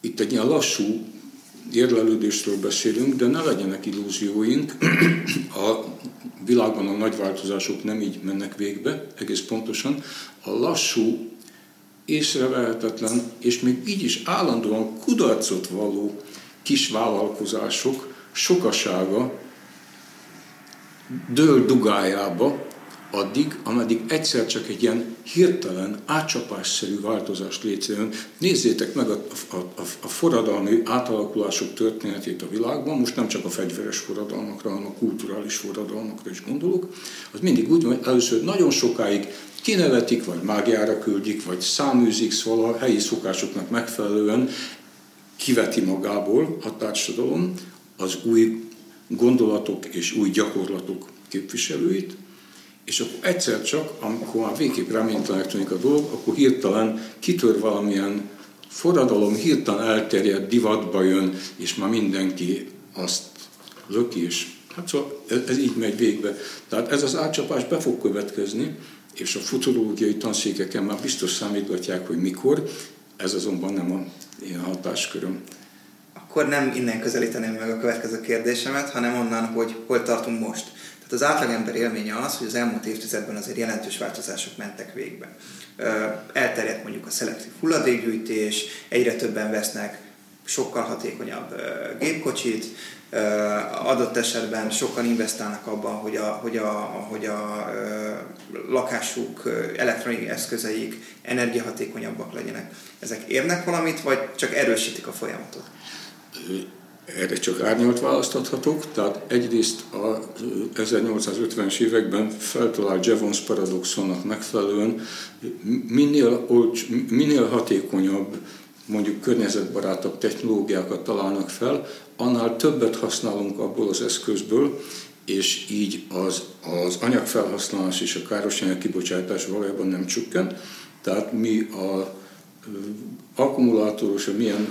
itt 0.00 0.20
egy 0.20 0.32
ilyen 0.32 0.46
lassú 0.46 1.06
érlelődésről 1.72 2.60
beszélünk, 2.60 3.14
de 3.14 3.26
ne 3.26 3.42
legyenek 3.42 3.86
illúzióink. 3.86 4.72
A 5.54 5.84
világban 6.44 6.88
a 6.88 6.96
nagy 6.96 7.16
változások 7.16 7.84
nem 7.84 8.00
így 8.00 8.20
mennek 8.22 8.56
végbe, 8.56 9.06
egész 9.18 9.40
pontosan. 9.40 10.02
A 10.44 10.50
lassú 10.50 11.30
észrevehetetlen, 12.04 13.32
és 13.38 13.60
még 13.60 13.88
így 13.88 14.02
is 14.02 14.22
állandóan 14.24 14.98
kudarcot 14.98 15.68
való 15.68 16.20
kis 16.62 16.88
vállalkozások 16.88 18.14
sokasága 18.32 19.32
dől 21.28 21.66
dugájába, 21.66 22.61
addig, 23.14 23.56
ameddig 23.62 24.00
egyszer 24.08 24.46
csak 24.46 24.68
egy 24.68 24.82
ilyen 24.82 25.16
hirtelen, 25.22 25.98
átcsapásszerű 26.06 27.00
változást 27.00 27.62
létrejön. 27.62 28.10
Nézzétek 28.38 28.94
meg 28.94 29.10
a, 29.10 29.24
a, 29.50 29.56
a, 29.56 29.82
a 30.00 30.06
forradalmi 30.06 30.82
átalakulások 30.84 31.74
történetét 31.74 32.42
a 32.42 32.48
világban, 32.48 32.98
most 32.98 33.16
nem 33.16 33.28
csak 33.28 33.44
a 33.44 33.50
fegyveres 33.50 33.98
forradalmakra, 33.98 34.70
hanem 34.70 34.86
a 34.86 34.98
kulturális 34.98 35.56
forradalmakra 35.56 36.30
is 36.30 36.44
gondolok. 36.44 36.94
Az 37.32 37.40
mindig 37.40 37.70
úgy 37.70 37.82
van, 37.82 37.96
hogy 37.96 38.06
először 38.06 38.44
nagyon 38.44 38.70
sokáig 38.70 39.28
kinevetik, 39.62 40.24
vagy 40.24 40.42
mágiára 40.42 40.98
küldik, 40.98 41.44
vagy 41.44 41.60
száműzik, 41.60 42.32
szóval 42.32 42.72
a 42.72 42.78
helyi 42.78 42.98
szokásoknak 42.98 43.70
megfelelően 43.70 44.48
kiveti 45.36 45.80
magából 45.80 46.56
a 46.62 46.76
társadalom 46.76 47.54
az 47.96 48.18
új 48.24 48.60
gondolatok 49.08 49.86
és 49.86 50.16
új 50.16 50.30
gyakorlatok 50.30 51.08
képviselőit, 51.28 52.16
és 52.84 53.00
akkor 53.00 53.18
egyszer 53.20 53.62
csak, 53.62 53.92
amikor 54.00 54.40
már 54.40 54.56
végképp 54.56 54.90
reménytelenek 54.90 55.46
tűnik 55.46 55.70
a 55.70 55.76
dolog, 55.76 56.12
akkor 56.12 56.34
hirtelen 56.34 57.10
kitör 57.18 57.60
valamilyen 57.60 58.30
forradalom, 58.68 59.34
hirtelen 59.34 59.86
elterjed, 59.86 60.48
divatba 60.48 61.02
jön, 61.02 61.38
és 61.56 61.74
már 61.74 61.88
mindenki 61.88 62.68
azt 62.94 63.22
löki, 63.86 64.24
és 64.24 64.46
hát 64.74 64.88
szóval 64.88 65.22
ez, 65.28 65.38
ez 65.48 65.58
így 65.58 65.76
megy 65.76 65.96
végbe. 65.96 66.36
Tehát 66.68 66.92
ez 66.92 67.02
az 67.02 67.16
átcsapás 67.16 67.64
be 67.64 67.80
fog 67.80 68.00
következni, 68.00 68.76
és 69.14 69.34
a 69.34 69.40
futurológiai 69.40 70.16
tanszékeken 70.16 70.82
már 70.82 70.98
biztos 71.02 71.30
számítgatják, 71.30 72.06
hogy 72.06 72.20
mikor, 72.20 72.70
ez 73.16 73.34
azonban 73.34 73.72
nem 73.72 73.92
a 73.92 74.04
én 74.44 74.60
hatásköröm. 74.60 75.40
Akkor 76.14 76.48
nem 76.48 76.72
innen 76.76 77.00
közelíteném 77.00 77.52
meg 77.52 77.70
a 77.70 77.78
következő 77.80 78.20
kérdésemet, 78.20 78.90
hanem 78.90 79.18
onnan, 79.18 79.46
hogy 79.46 79.76
hol 79.86 80.02
tartunk 80.02 80.40
most. 80.40 80.71
Tehát 81.12 81.26
az 81.26 81.34
átlagember 81.34 81.74
élménye 81.74 82.16
az, 82.18 82.36
hogy 82.36 82.46
az 82.46 82.54
elmúlt 82.54 82.84
évtizedben 82.84 83.36
azért 83.36 83.56
jelentős 83.56 83.98
változások 83.98 84.56
mentek 84.56 84.94
végbe. 84.94 85.28
Elterjedt 86.32 86.82
mondjuk 86.82 87.06
a 87.06 87.10
szelektív 87.10 87.50
hulladékgyűjtés, 87.60 88.64
egyre 88.88 89.14
többen 89.14 89.50
vesznek 89.50 89.98
sokkal 90.44 90.82
hatékonyabb 90.82 91.60
gépkocsit, 91.98 92.64
adott 93.84 94.16
esetben 94.16 94.70
sokan 94.70 95.04
investálnak 95.04 95.66
abban, 95.66 95.94
hogy 95.94 96.16
a, 96.16 96.24
hogy 96.24 96.56
a, 96.56 96.70
hogy 97.10 97.26
a 97.26 97.72
lakásuk, 98.68 99.50
elektronikai 99.76 100.28
eszközeik 100.28 101.16
energiahatékonyabbak 101.22 102.32
legyenek. 102.32 102.74
Ezek 102.98 103.22
érnek 103.22 103.64
valamit, 103.64 104.00
vagy 104.00 104.34
csak 104.36 104.54
erősítik 104.54 105.06
a 105.06 105.12
folyamatot? 105.12 105.64
Erre 107.16 107.34
csak 107.34 107.60
árnyalt 107.60 108.00
választhatok, 108.00 108.92
tehát 108.92 109.20
egyrészt 109.26 109.80
a 109.92 110.18
1850-es 110.76 111.78
években 111.78 112.30
feltalált 112.30 113.06
Jevons 113.06 113.40
paradoxonnak 113.40 114.24
megfelelően 114.24 115.00
minél, 115.86 116.44
olcs, 116.48 116.88
minél 117.08 117.48
hatékonyabb 117.48 118.36
mondjuk 118.86 119.20
környezetbarátabb 119.20 120.18
technológiákat 120.18 121.04
találnak 121.04 121.50
fel, 121.50 121.86
annál 122.16 122.56
többet 122.56 122.96
használunk 122.96 123.58
abból 123.58 123.88
az 123.88 124.02
eszközből, 124.02 124.80
és 125.26 125.66
így 125.70 126.02
az, 126.08 126.42
az 126.86 126.98
anyagfelhasználás 127.00 128.00
és 128.00 128.14
a 128.14 128.28
károsanyag 128.28 128.78
kibocsátás 128.78 129.46
valójában 129.46 129.86
nem 129.86 130.06
csökken. 130.06 130.56
Tehát 131.02 131.32
mi 131.32 131.60
a 131.60 132.20
akkumulátoros, 133.34 134.26
milyen 134.26 134.66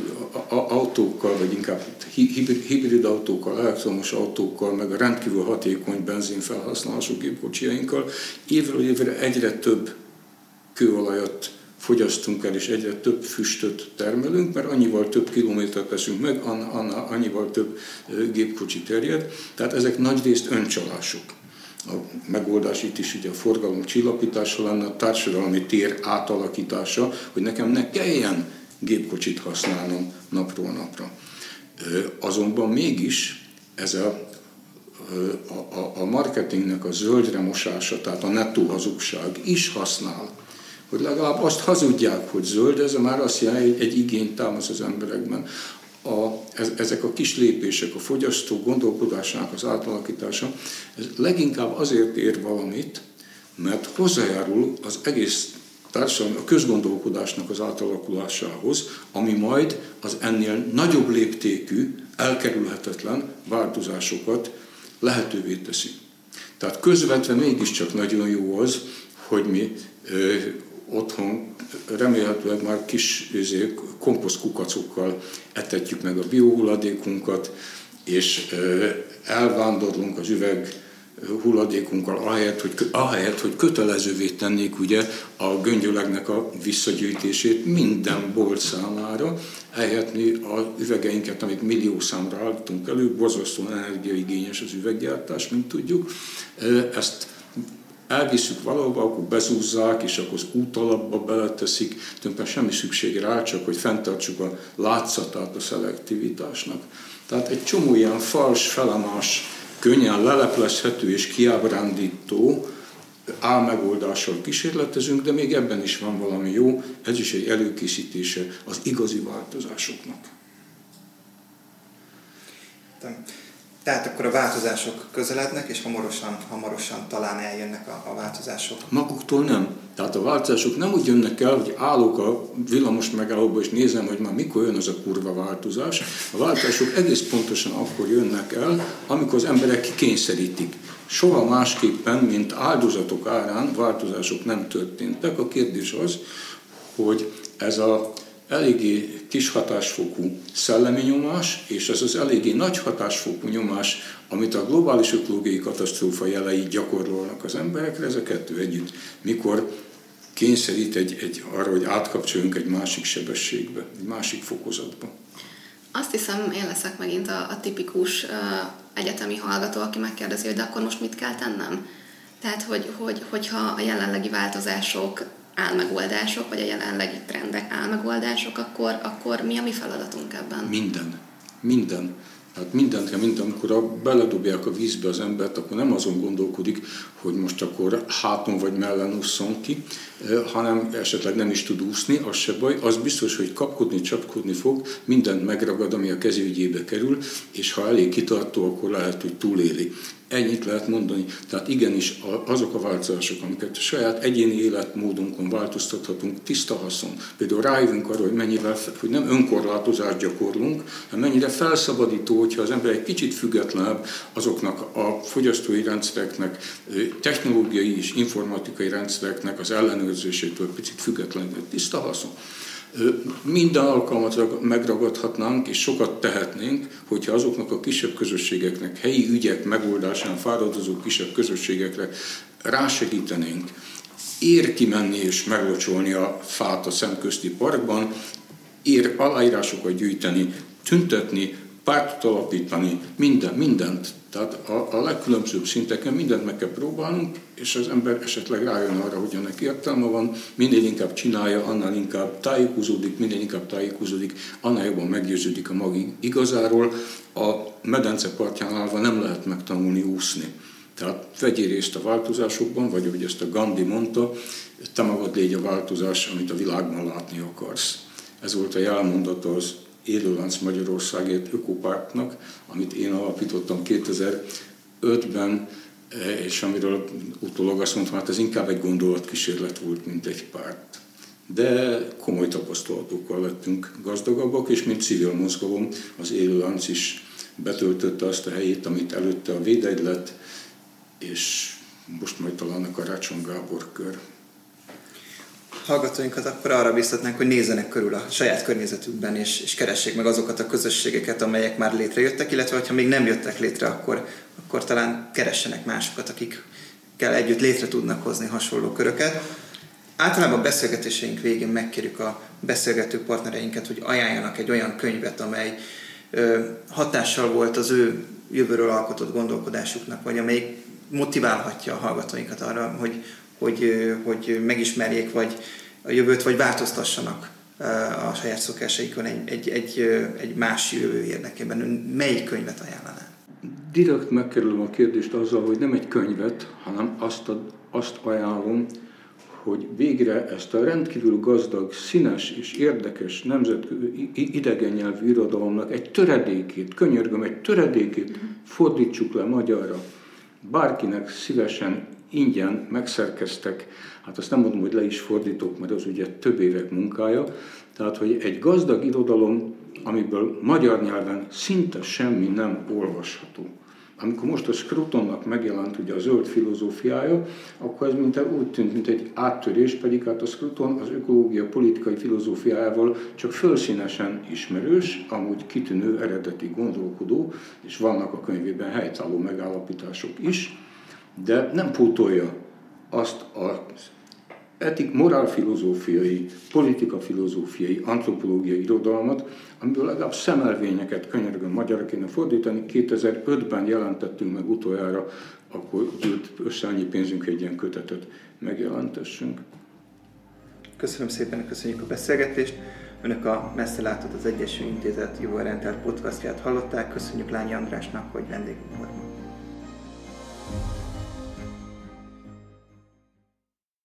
autókkal, 0.50 1.38
vagy 1.38 1.54
inkább 1.54 1.82
hibrid 2.68 3.06
autókkal, 3.06 3.60
elektromos 3.60 4.12
autókkal, 4.12 4.74
meg 4.74 4.92
a 4.92 4.98
rendkívül 4.98 5.44
hatékony 5.44 6.04
benzinfelhasználású 6.04 7.18
gépkocsiainkkal 7.18 8.10
évről 8.48 8.82
évre 8.82 9.20
egyre 9.20 9.52
több 9.52 9.96
kőolajat 10.74 11.52
fogyasztunk 11.78 12.46
el, 12.46 12.56
és 12.56 12.68
egyre 12.68 12.94
több 12.94 13.24
füstöt 13.24 13.92
termelünk, 13.96 14.54
mert 14.54 14.72
annyival 14.72 15.10
több 15.10 15.30
kilométert 15.30 15.90
teszünk 15.90 16.22
meg, 16.22 16.42
annyival 17.10 17.52
több 17.52 17.78
gépkocsi 18.34 18.82
terjed. 18.82 19.32
Tehát 19.56 19.74
ezek 19.74 19.98
nagyrészt 19.98 20.52
öncsalások. 20.52 21.24
A 21.88 21.94
megoldás 22.28 22.84
itt 22.84 22.98
is 22.98 23.16
ugye 23.16 23.30
a 23.30 23.34
forgalom 23.34 23.84
csillapítása 23.84 24.64
lenne, 24.64 24.86
a 24.86 24.96
társadalmi 24.96 25.66
tér 25.66 26.00
átalakítása, 26.02 27.14
hogy 27.32 27.42
nekem 27.42 27.70
ne 27.70 27.90
kelljen 27.90 28.46
gépkocsit 28.80 29.40
használnom 29.40 30.14
napról 30.30 30.72
napra. 30.72 31.12
Azonban 32.20 32.70
mégis 32.70 33.50
ez 33.76 33.94
a, 33.94 34.30
a, 35.74 36.00
a 36.02 36.06
marketingnek 36.06 36.86
a 36.86 36.92
zöldre 36.92 37.40
mosása, 37.40 38.02
tehát 38.02 38.24
a 38.24 38.28
nettó 38.28 38.68
hazugság 38.68 39.40
is 39.44 39.70
használ 39.70 40.40
hogy 40.92 41.02
legalább 41.02 41.44
azt 41.44 41.60
hazudják, 41.60 42.32
hogy 42.32 42.44
zöld, 42.44 42.80
ez 42.80 42.94
már 42.94 43.20
azt 43.20 43.42
jelenti, 43.42 43.72
hogy 43.72 43.82
egy 43.82 43.98
igényt 43.98 44.36
támasz 44.36 44.70
az 44.70 44.82
emberekben. 44.82 45.46
A, 46.04 46.28
ez, 46.54 46.72
ezek 46.78 47.04
a 47.04 47.14
kis 47.14 47.38
lépések, 47.38 47.96
a 47.96 48.00
fogyasztó 48.00 48.60
gondolkodásának 48.60 49.54
az 49.54 49.66
átalakítása, 49.66 50.54
ez 50.98 51.06
leginkább 51.18 51.78
azért 51.78 52.16
ér 52.16 52.42
valamit, 52.42 53.02
mert 53.56 53.86
hozzájárul 53.86 54.74
az 54.84 55.00
egész 55.04 55.54
társadalmi, 55.92 56.38
a 56.38 56.44
közgondolkodásnak 56.44 57.50
az 57.50 57.60
átalakulásához, 57.60 58.84
ami 59.12 59.34
majd 59.34 59.80
az 60.02 60.18
ennél 60.20 60.56
nagyobb 60.74 61.10
léptékű, 61.10 61.96
elkerülhetetlen 62.16 63.34
változásokat 63.48 64.52
lehetővé 65.00 65.56
teszi. 65.56 65.90
Tehát 66.58 66.80
közvetve 66.80 67.34
mégiscsak 67.34 67.94
nagyon 67.94 68.30
jó 68.30 68.60
az, 68.60 68.82
hogy 69.28 69.46
mi 69.46 69.74
otthon 70.92 71.56
remélhetőleg 71.98 72.64
már 72.64 72.86
kis 72.86 73.30
izé, 73.34 73.74
komposztkukacokkal 74.00 75.22
etetjük 75.54 76.02
meg 76.02 76.18
a 76.18 76.28
biohulladékunkat, 76.30 77.54
és 78.04 78.56
elvándorlunk 79.26 80.18
az 80.18 80.30
üveg 80.30 80.68
hulladékunkkal, 81.42 82.18
ahelyett 82.18 82.62
hogy, 82.62 82.74
ahelyett, 82.92 83.40
hogy 83.40 83.56
kötelezővé 83.56 84.30
tennék 84.30 84.80
ugye 84.80 85.08
a 85.38 85.62
göngyölegnek 85.62 86.30
a 86.30 86.52
visszagyűjtését 86.64 87.66
minden 87.66 88.32
bolt 88.34 88.60
számára, 88.60 89.40
ehelyett 89.76 90.16
az 90.44 90.64
üvegeinket, 90.80 91.44
amit 91.44 91.62
millió 91.62 92.00
számra 92.00 92.38
állítunk 92.38 92.88
elő, 92.88 93.16
borzasztóan 93.16 93.78
energiaigényes 93.78 94.62
az 94.62 94.74
üveggyártás, 94.74 95.50
mint 95.50 95.68
tudjuk, 95.68 96.12
ezt 96.96 97.28
elviszük 98.12 98.64
valahova, 98.64 99.04
akkor 99.04 99.24
bezúzzák, 99.24 100.04
és 100.04 100.18
akkor 100.18 100.34
az 100.34 100.46
útalapba 100.52 101.20
beleteszik, 101.20 101.90
tulajdonképpen 101.90 102.46
semmi 102.46 102.72
szükség 102.72 103.18
rá, 103.18 103.44
csak 103.44 103.66
hogy 103.66 103.78
fenntartsuk 103.78 104.40
a 104.40 104.60
látszatát 104.76 105.56
a 105.56 105.60
szelektivitásnak. 105.60 106.84
Tehát 107.26 107.48
egy 107.48 107.64
csomó 107.64 107.96
ilyen 107.96 108.20
fals, 108.20 108.68
felemás, 108.68 109.44
könnyen 109.80 110.24
leleplezhető 110.24 111.12
és 111.12 111.28
kiábrándító 111.28 112.68
álmegoldással 113.40 114.42
kísérletezünk, 114.42 115.22
de 115.22 115.32
még 115.32 115.54
ebben 115.54 115.82
is 115.82 115.98
van 115.98 116.20
valami 116.20 116.52
jó, 116.52 116.84
ez 117.06 117.20
is 117.20 117.34
egy 117.34 117.48
előkészítése 117.48 118.48
az 118.66 118.80
igazi 118.84 119.20
változásoknak. 119.20 120.18
Tehát 123.84 124.08
akkor 124.08 124.26
a 124.26 124.32
változások 124.32 125.06
közelednek, 125.12 125.70
és 125.70 125.82
hamarosan, 125.82 126.38
hamarosan 126.50 127.08
talán 127.08 127.40
eljönnek 127.40 127.88
a, 127.88 128.10
a 128.12 128.16
változások. 128.16 128.78
Maguktól 128.90 129.44
nem. 129.44 129.68
Tehát 129.96 130.16
a 130.16 130.22
változások 130.22 130.78
nem 130.78 130.94
úgy 130.94 131.06
jönnek 131.06 131.42
el, 131.42 131.56
hogy 131.56 131.76
állok 131.78 132.18
a 132.18 132.46
villamos 132.70 133.10
megállóba, 133.10 133.60
és 133.60 133.70
nézem, 133.70 134.08
hogy 134.08 134.18
már 134.18 134.34
mikor 134.34 134.64
jön 134.64 134.76
az 134.76 134.88
a 134.88 134.96
kurva 135.04 135.34
változás. 135.34 136.04
A 136.32 136.38
változások 136.38 136.98
egész 136.98 137.30
pontosan 137.30 137.72
akkor 137.72 138.08
jönnek 138.08 138.54
el, 138.54 138.86
amikor 139.08 139.36
az 139.36 139.46
emberek 139.46 139.82
kikényszerítik. 139.82 140.76
Soha 141.06 141.44
másképpen, 141.44 142.18
mint 142.18 142.54
áldozatok 142.54 143.28
árán 143.28 143.74
változások 143.76 144.46
nem 144.46 144.68
történtek. 144.68 145.40
A 145.40 145.48
kérdés 145.48 145.96
az, 146.04 146.18
hogy 146.96 147.32
ez 147.58 147.78
a 147.78 148.14
eléggé 148.52 149.26
kis 149.30 149.50
hatásfokú 149.50 150.40
szellemi 150.54 151.02
nyomás, 151.02 151.64
és 151.68 151.90
ez 151.90 152.02
az 152.02 152.16
eléggé 152.16 152.52
nagy 152.52 152.78
hatásfokú 152.78 153.48
nyomás, 153.48 153.98
amit 154.30 154.54
a 154.54 154.66
globális 154.66 155.14
ökológiai 155.14 155.60
katasztrófa 155.60 156.26
jelei 156.26 156.68
gyakorolnak 156.70 157.44
az 157.44 157.56
emberekre, 157.56 158.06
ez 158.06 158.16
a 158.16 158.24
kettő 158.24 158.60
együtt. 158.60 158.92
Mikor 159.22 159.72
kényszerít 160.34 160.96
egy, 160.96 161.18
egy 161.22 161.44
arra, 161.54 161.72
hogy 161.72 161.84
átkapcsoljunk 161.84 162.56
egy 162.56 162.66
másik 162.66 163.06
sebességbe, 163.06 163.86
egy 164.00 164.08
másik 164.08 164.44
fokozatba. 164.44 165.10
Azt 165.92 166.12
hiszem, 166.12 166.52
én 166.56 166.66
leszek 166.66 166.98
megint 166.98 167.28
a, 167.28 167.48
a 167.50 167.60
tipikus 167.60 168.24
uh, 168.24 168.30
egyetemi 168.94 169.36
hallgató, 169.36 169.82
aki 169.82 170.00
megkérdezi, 170.00 170.46
hogy 170.46 170.56
de 170.56 170.62
akkor 170.62 170.82
most 170.82 171.02
mit 171.02 171.16
kell 171.16 171.36
tennem? 171.36 171.88
Tehát, 172.42 172.64
hogy, 172.64 172.90
hogy, 172.98 173.22
hogyha 173.30 173.74
a 173.78 173.82
jelenlegi 173.82 174.30
változások 174.30 175.26
álmegoldások, 175.56 176.50
vagy 176.50 176.60
a 176.60 176.66
jelenlegi 176.66 177.18
trendek 177.28 177.72
álmegoldások, 177.72 178.58
akkor, 178.58 179.00
akkor 179.04 179.42
mi 179.42 179.58
a 179.58 179.64
mi 179.64 179.72
feladatunk 179.72 180.34
ebben? 180.34 180.64
Minden. 180.64 181.20
Minden. 181.62 182.16
Tehát 182.54 182.74
mindent, 182.74 183.22
mint 183.22 183.40
amikor 183.40 183.72
a, 183.72 183.96
beledobják 184.04 184.66
a 184.66 184.74
vízbe 184.74 185.10
az 185.10 185.20
embert, 185.20 185.58
akkor 185.58 185.78
nem 185.78 185.94
azon 185.94 186.20
gondolkodik, 186.20 186.82
hogy 187.22 187.34
most 187.34 187.62
akkor 187.62 188.06
háton 188.22 188.58
vagy 188.58 188.74
mellen 188.74 189.18
ússzon 189.18 189.62
ki, 189.62 189.84
hanem 190.54 190.90
esetleg 190.94 191.36
nem 191.36 191.50
is 191.50 191.64
tud 191.64 191.82
úszni, 191.82 192.18
az 192.18 192.36
se 192.36 192.54
baj, 192.54 192.78
az 192.82 192.98
biztos, 192.98 193.36
hogy 193.36 193.54
kapkodni, 193.54 194.02
csapkodni 194.02 194.54
fog, 194.54 194.88
mindent 195.06 195.46
megragad, 195.46 195.94
ami 195.94 196.10
a 196.10 196.18
kezügyébe 196.18 196.84
kerül, 196.84 197.18
és 197.52 197.74
ha 197.74 197.88
elég 197.88 198.10
kitartó, 198.10 198.66
akkor 198.66 198.90
lehet, 198.90 199.22
hogy 199.22 199.34
túléli. 199.34 199.92
Ennyit 200.32 200.66
lehet 200.66 200.88
mondani. 200.88 201.26
Tehát 201.50 201.68
igenis 201.68 202.20
azok 202.46 202.74
a 202.74 202.80
változások, 202.80 203.38
amiket 203.44 203.78
a 203.78 203.80
saját 203.80 204.24
egyéni 204.24 204.54
életmódunkon 204.54 205.50
változtathatunk, 205.50 206.44
tiszta 206.44 206.76
haszon. 206.76 207.10
Például 207.38 207.62
rájövünk 207.62 208.10
arra, 208.10 208.22
hogy 208.22 208.34
mennyivel, 208.34 208.78
hogy 209.00 209.10
nem 209.10 209.30
önkorlátozást 209.30 210.18
gyakorlunk, 210.18 210.84
hanem 211.10 211.30
mennyire 211.30 211.48
felszabadító, 211.48 212.40
hogyha 212.40 212.62
az 212.62 212.72
ember 212.72 212.92
egy 212.92 213.04
kicsit 213.04 213.34
függetlenebb 213.34 214.06
azoknak 214.34 214.96
a 214.96 215.22
fogyasztói 215.24 215.84
rendszereknek, 215.84 216.58
technológiai 217.22 217.98
és 217.98 218.14
informatikai 218.14 218.90
rendszereknek 218.90 219.60
az 219.60 219.72
ellenőrzésétől 219.72 220.74
picit 220.74 221.02
függetlenül. 221.02 221.66
Tiszta 221.70 222.00
haszon 222.00 222.32
minden 223.42 223.86
alkalmat 223.86 224.62
megragadhatnánk, 224.62 225.68
és 225.68 225.82
sokat 225.82 226.20
tehetnénk, 226.20 227.02
hogyha 227.08 227.34
azoknak 227.34 227.72
a 227.72 227.80
kisebb 227.80 228.14
közösségeknek, 228.14 228.98
helyi 228.98 229.30
ügyek 229.30 229.64
megoldásán 229.64 230.38
fáradozó 230.38 230.98
kisebb 230.98 231.32
közösségekre 231.32 232.10
rásegítenénk, 232.62 233.70
ér 234.40 234.74
kimenni 234.74 235.18
és 235.18 235.44
meglocsolni 235.44 236.12
a 236.12 236.40
fát 236.44 236.86
a 236.86 236.92
szemközti 236.92 237.50
parkban, 237.50 238.14
ér 238.82 239.14
aláírásokat 239.18 239.96
gyűjteni, 239.96 240.54
tüntetni, 240.84 241.56
pártot 241.84 242.32
alapítani, 242.32 243.00
minden, 243.18 243.54
mindent. 243.54 244.08
Tehát 244.32 244.70
a, 244.70 244.88
a 244.92 245.02
legkülönbözőbb 245.02 245.66
szinteken 245.66 246.14
mindent 246.14 246.46
meg 246.46 246.58
kell 246.58 246.70
próbálnunk, 246.70 247.36
és 247.56 247.76
az 247.76 247.88
ember 247.88 248.20
esetleg 248.24 248.64
rájön 248.64 248.98
arra, 248.98 249.20
hogy 249.20 249.36
ennek 249.36 249.60
értelme 249.60 250.06
van, 250.06 250.32
minél 250.56 250.84
inkább 250.84 251.14
csinálja, 251.14 251.66
annál 251.66 251.96
inkább 251.96 252.40
tájékozódik, 252.40 253.18
minél 253.18 253.40
inkább 253.40 253.68
tájékozódik, 253.68 254.34
annál 254.62 254.86
jobban 254.86 255.08
meggyőződik 255.08 255.70
a 255.70 255.74
maga 255.74 255.98
igazáról. 256.20 256.94
A 257.34 257.52
medence 257.82 258.30
partján 258.30 258.74
állva 258.74 259.00
nem 259.00 259.22
lehet 259.22 259.46
megtanulni 259.46 260.02
úszni. 260.02 260.54
Tehát 260.94 261.26
vegyél 261.40 261.68
részt 261.68 261.96
a 261.96 262.02
változásokban, 262.02 262.90
vagy 262.90 263.08
ahogy 263.08 263.24
ezt 263.24 263.42
a 263.42 263.50
Gandhi 263.50 263.84
mondta, 263.84 264.32
te 264.94 265.02
magad 265.02 265.36
légy 265.36 265.54
a 265.54 265.62
változás, 265.62 266.32
amit 266.34 266.52
a 266.52 266.56
világban 266.56 267.06
látni 267.06 267.40
akarsz. 267.40 267.98
Ez 268.42 268.56
volt 268.56 268.76
a 268.76 268.80
jelmondata 268.80 269.56
az 269.56 269.76
Élőlánc 270.06 270.58
Magyarországért 270.58 271.54
Ökopártnak, 271.54 272.36
amit 272.68 272.94
én 272.94 273.12
alapítottam 273.12 273.82
2005-ben, 273.86 275.68
eh, 276.10 276.46
és 276.46 276.64
amiről 276.64 277.10
utólag 277.40 277.82
azt 277.82 277.96
mondtam, 277.96 278.18
hát 278.18 278.30
ez 278.30 278.38
inkább 278.38 278.70
egy 278.70 278.80
gondolatkísérlet 278.80 279.80
volt, 279.80 280.06
mint 280.06 280.26
egy 280.26 280.46
párt. 280.46 281.00
De 281.54 281.98
komoly 282.20 282.48
tapasztalatokkal 282.48 283.42
lettünk 283.42 283.92
gazdagabbak, 284.04 284.70
és 284.70 284.84
mint 284.84 285.02
civil 285.02 285.34
mozgalom 285.34 285.88
az 286.18 286.32
Élőlánc 286.32 286.88
is 286.88 287.24
betöltötte 287.56 288.26
azt 288.26 288.48
a 288.48 288.52
helyét, 288.52 288.86
amit 288.86 289.14
előtte 289.14 289.54
a 289.54 289.64
Védegylet, 289.64 290.38
és 291.20 291.74
most 292.20 292.40
majd 292.40 292.54
talán 292.54 292.84
a 292.84 292.92
Karácsony 292.92 293.42
Gábor 293.42 293.92
kör 293.92 294.20
hallgatóinkat 295.86 296.46
akkor 296.46 296.72
arra 296.72 296.94
biztatnánk, 296.94 297.38
hogy 297.38 297.48
nézzenek 297.48 297.90
körül 297.90 298.14
a 298.14 298.26
saját 298.30 298.64
környezetükben, 298.64 299.36
és, 299.36 299.62
és 299.62 299.76
keressék 299.76 300.16
meg 300.16 300.26
azokat 300.26 300.60
a 300.60 300.68
közösségeket, 300.68 301.42
amelyek 301.42 301.78
már 301.78 301.94
létrejöttek, 301.94 302.52
illetve 302.52 302.82
ha 302.88 302.94
még 302.94 303.08
nem 303.08 303.26
jöttek 303.26 303.60
létre, 303.60 303.88
akkor, 303.88 304.28
akkor 304.66 304.84
talán 304.84 305.30
keressenek 305.34 305.86
másokat, 305.86 306.30
akikkel 306.30 307.34
együtt 307.34 307.60
létre 307.60 307.88
tudnak 307.88 308.24
hozni 308.24 308.48
hasonló 308.48 308.92
köröket. 308.92 309.42
Általában 310.16 310.60
a 310.60 310.62
beszélgetéseink 310.62 311.40
végén 311.40 311.68
megkérjük 311.68 312.20
a 312.20 312.42
beszélgető 312.60 313.24
partnereinket, 313.24 313.88
hogy 313.88 314.02
ajánljanak 314.04 314.58
egy 314.58 314.70
olyan 314.70 314.96
könyvet, 314.96 315.40
amely 315.40 315.78
ö, 316.30 316.60
hatással 316.90 317.52
volt 317.52 317.78
az 317.78 317.92
ő 317.92 318.26
jövőről 318.52 318.90
alkotott 318.90 319.34
gondolkodásuknak, 319.34 320.24
vagy 320.24 320.38
amelyik 320.38 320.78
motiválhatja 321.10 321.94
a 321.94 321.98
hallgatóinkat 321.98 322.62
arra, 322.62 322.96
hogy, 323.00 323.24
hogy, 323.62 324.14
hogy 324.24 324.62
megismerjék 324.66 325.32
vagy 325.32 325.58
a 326.02 326.12
jövőt, 326.12 326.44
vagy 326.44 326.58
változtassanak 326.58 327.50
a 328.30 328.34
saját 328.34 328.60
szokásaikon 328.60 329.26
egy, 329.26 329.50
egy, 329.50 329.70
egy, 329.70 330.00
egy 330.38 330.56
más 330.56 330.92
jövő 330.92 331.24
érdekében. 331.24 331.78
Melyik 332.18 332.44
könyvet 332.44 332.80
ajánlaná? 332.80 333.28
Direkt 333.92 334.30
megkerülöm 334.30 334.82
a 334.82 334.90
kérdést 334.90 335.34
azzal, 335.34 335.66
hogy 335.66 335.80
nem 335.80 335.94
egy 335.94 336.08
könyvet, 336.08 336.74
hanem 336.84 337.16
azt, 337.20 337.50
a, 337.50 337.66
azt 337.90 338.20
ajánlom, 338.24 338.86
hogy 339.64 339.88
végre 339.96 340.48
ezt 340.48 340.74
a 340.74 340.84
rendkívül 340.84 341.40
gazdag, 341.40 341.94
színes 341.94 342.52
és 342.52 342.74
érdekes 342.74 343.44
nemzetközi 343.44 344.30
idegen 344.34 344.92
nyelvű 344.92 345.30
irodalomnak 345.30 345.92
egy 345.92 346.12
töredékét, 346.12 346.94
könyörgöm, 346.94 347.44
egy 347.44 347.62
töredékét 347.62 348.40
fordítsuk 348.66 349.34
le 349.34 349.44
magyarra. 349.44 350.04
Bárkinek 350.72 351.30
szívesen 351.30 352.08
ingyen 352.32 352.88
megszerkeztek, 352.90 353.88
hát 354.22 354.38
azt 354.38 354.50
nem 354.52 354.60
mondom, 354.60 354.80
hogy 354.80 354.94
le 354.94 355.06
is 355.06 355.20
fordítok, 355.20 355.80
mert 355.80 355.92
az 355.92 356.06
ugye 356.06 356.28
több 356.28 356.60
évek 356.60 356.92
munkája, 356.92 357.44
tehát, 357.96 358.18
hogy 358.18 358.38
egy 358.42 358.60
gazdag 358.60 359.06
irodalom, 359.06 359.76
amiből 360.04 360.60
magyar 360.62 361.04
nyelven 361.04 361.46
szinte 361.50 362.02
semmi 362.02 362.48
nem 362.48 362.86
olvasható. 362.96 363.70
Amikor 364.24 364.50
most 364.50 364.68
a 364.68 364.74
Scrutonnak 364.74 365.46
megjelent 365.46 365.98
ugye 365.98 366.14
a 366.14 366.20
zöld 366.20 366.46
filozófiája, 366.46 367.46
akkor 367.78 368.08
ez 368.08 368.14
mint 368.14 368.40
úgy 368.58 368.72
tűnt, 368.72 368.94
mint 368.94 369.08
egy 369.08 369.32
áttörés, 369.34 369.96
pedig 369.96 370.24
hát 370.24 370.42
a 370.42 370.46
Scruton 370.46 370.98
az 370.98 371.10
ökológia 371.10 371.66
politikai 371.66 372.16
filozófiájával 372.16 373.18
csak 373.36 373.52
fölszínesen 373.52 374.46
ismerős, 374.52 375.26
amúgy 375.30 375.66
kitűnő 375.66 376.22
eredeti 376.22 376.72
gondolkodó, 376.76 377.54
és 377.82 377.98
vannak 377.98 378.34
a 378.34 378.42
könyvében 378.42 378.92
helytálló 378.92 379.38
megállapítások 379.38 380.32
is 380.40 380.78
de 381.46 381.72
nem 381.74 381.92
pótolja 381.92 382.54
azt 383.10 383.46
az 383.54 384.12
etik, 384.82 385.14
morálfilozófiai, 385.14 386.46
politikafilozófiai, 386.72 388.02
antropológiai 388.06 388.82
irodalmat, 388.82 389.50
amiből 389.80 390.06
legalább 390.06 390.34
szemelvényeket 390.34 391.28
könyörgöm 391.28 391.72
magyarra 391.72 392.06
kéne 392.06 392.28
fordítani. 392.28 392.84
2005-ben 392.88 393.86
jelentettünk 393.86 394.54
meg 394.54 394.70
utoljára, 394.70 395.28
akkor 395.72 396.12
gyűlt 396.22 396.52
össze 396.64 396.88
annyi 396.88 397.04
pénzünk, 397.04 397.44
hogy 397.44 397.54
egy 397.54 397.62
ilyen 397.62 397.76
kötetet 397.76 398.28
megjelentessünk. 398.60 399.60
Köszönöm 400.98 401.28
szépen, 401.28 401.68
köszönjük 401.68 402.02
a 402.02 402.08
beszélgetést. 402.08 402.74
Önök 403.22 403.46
a 403.46 403.74
Messze 403.76 404.02
látott 404.02 404.34
az 404.34 404.46
Egyesült 404.46 404.90
Intézet 404.90 405.38
jövőorientált 405.42 405.98
podcastját 405.98 406.60
hallották. 406.60 407.14
Köszönjük 407.14 407.50
Lányi 407.50 407.74
Andrásnak, 407.74 408.32
hogy 408.32 408.48
vendégünk 408.50 408.98
volt. 408.98 409.31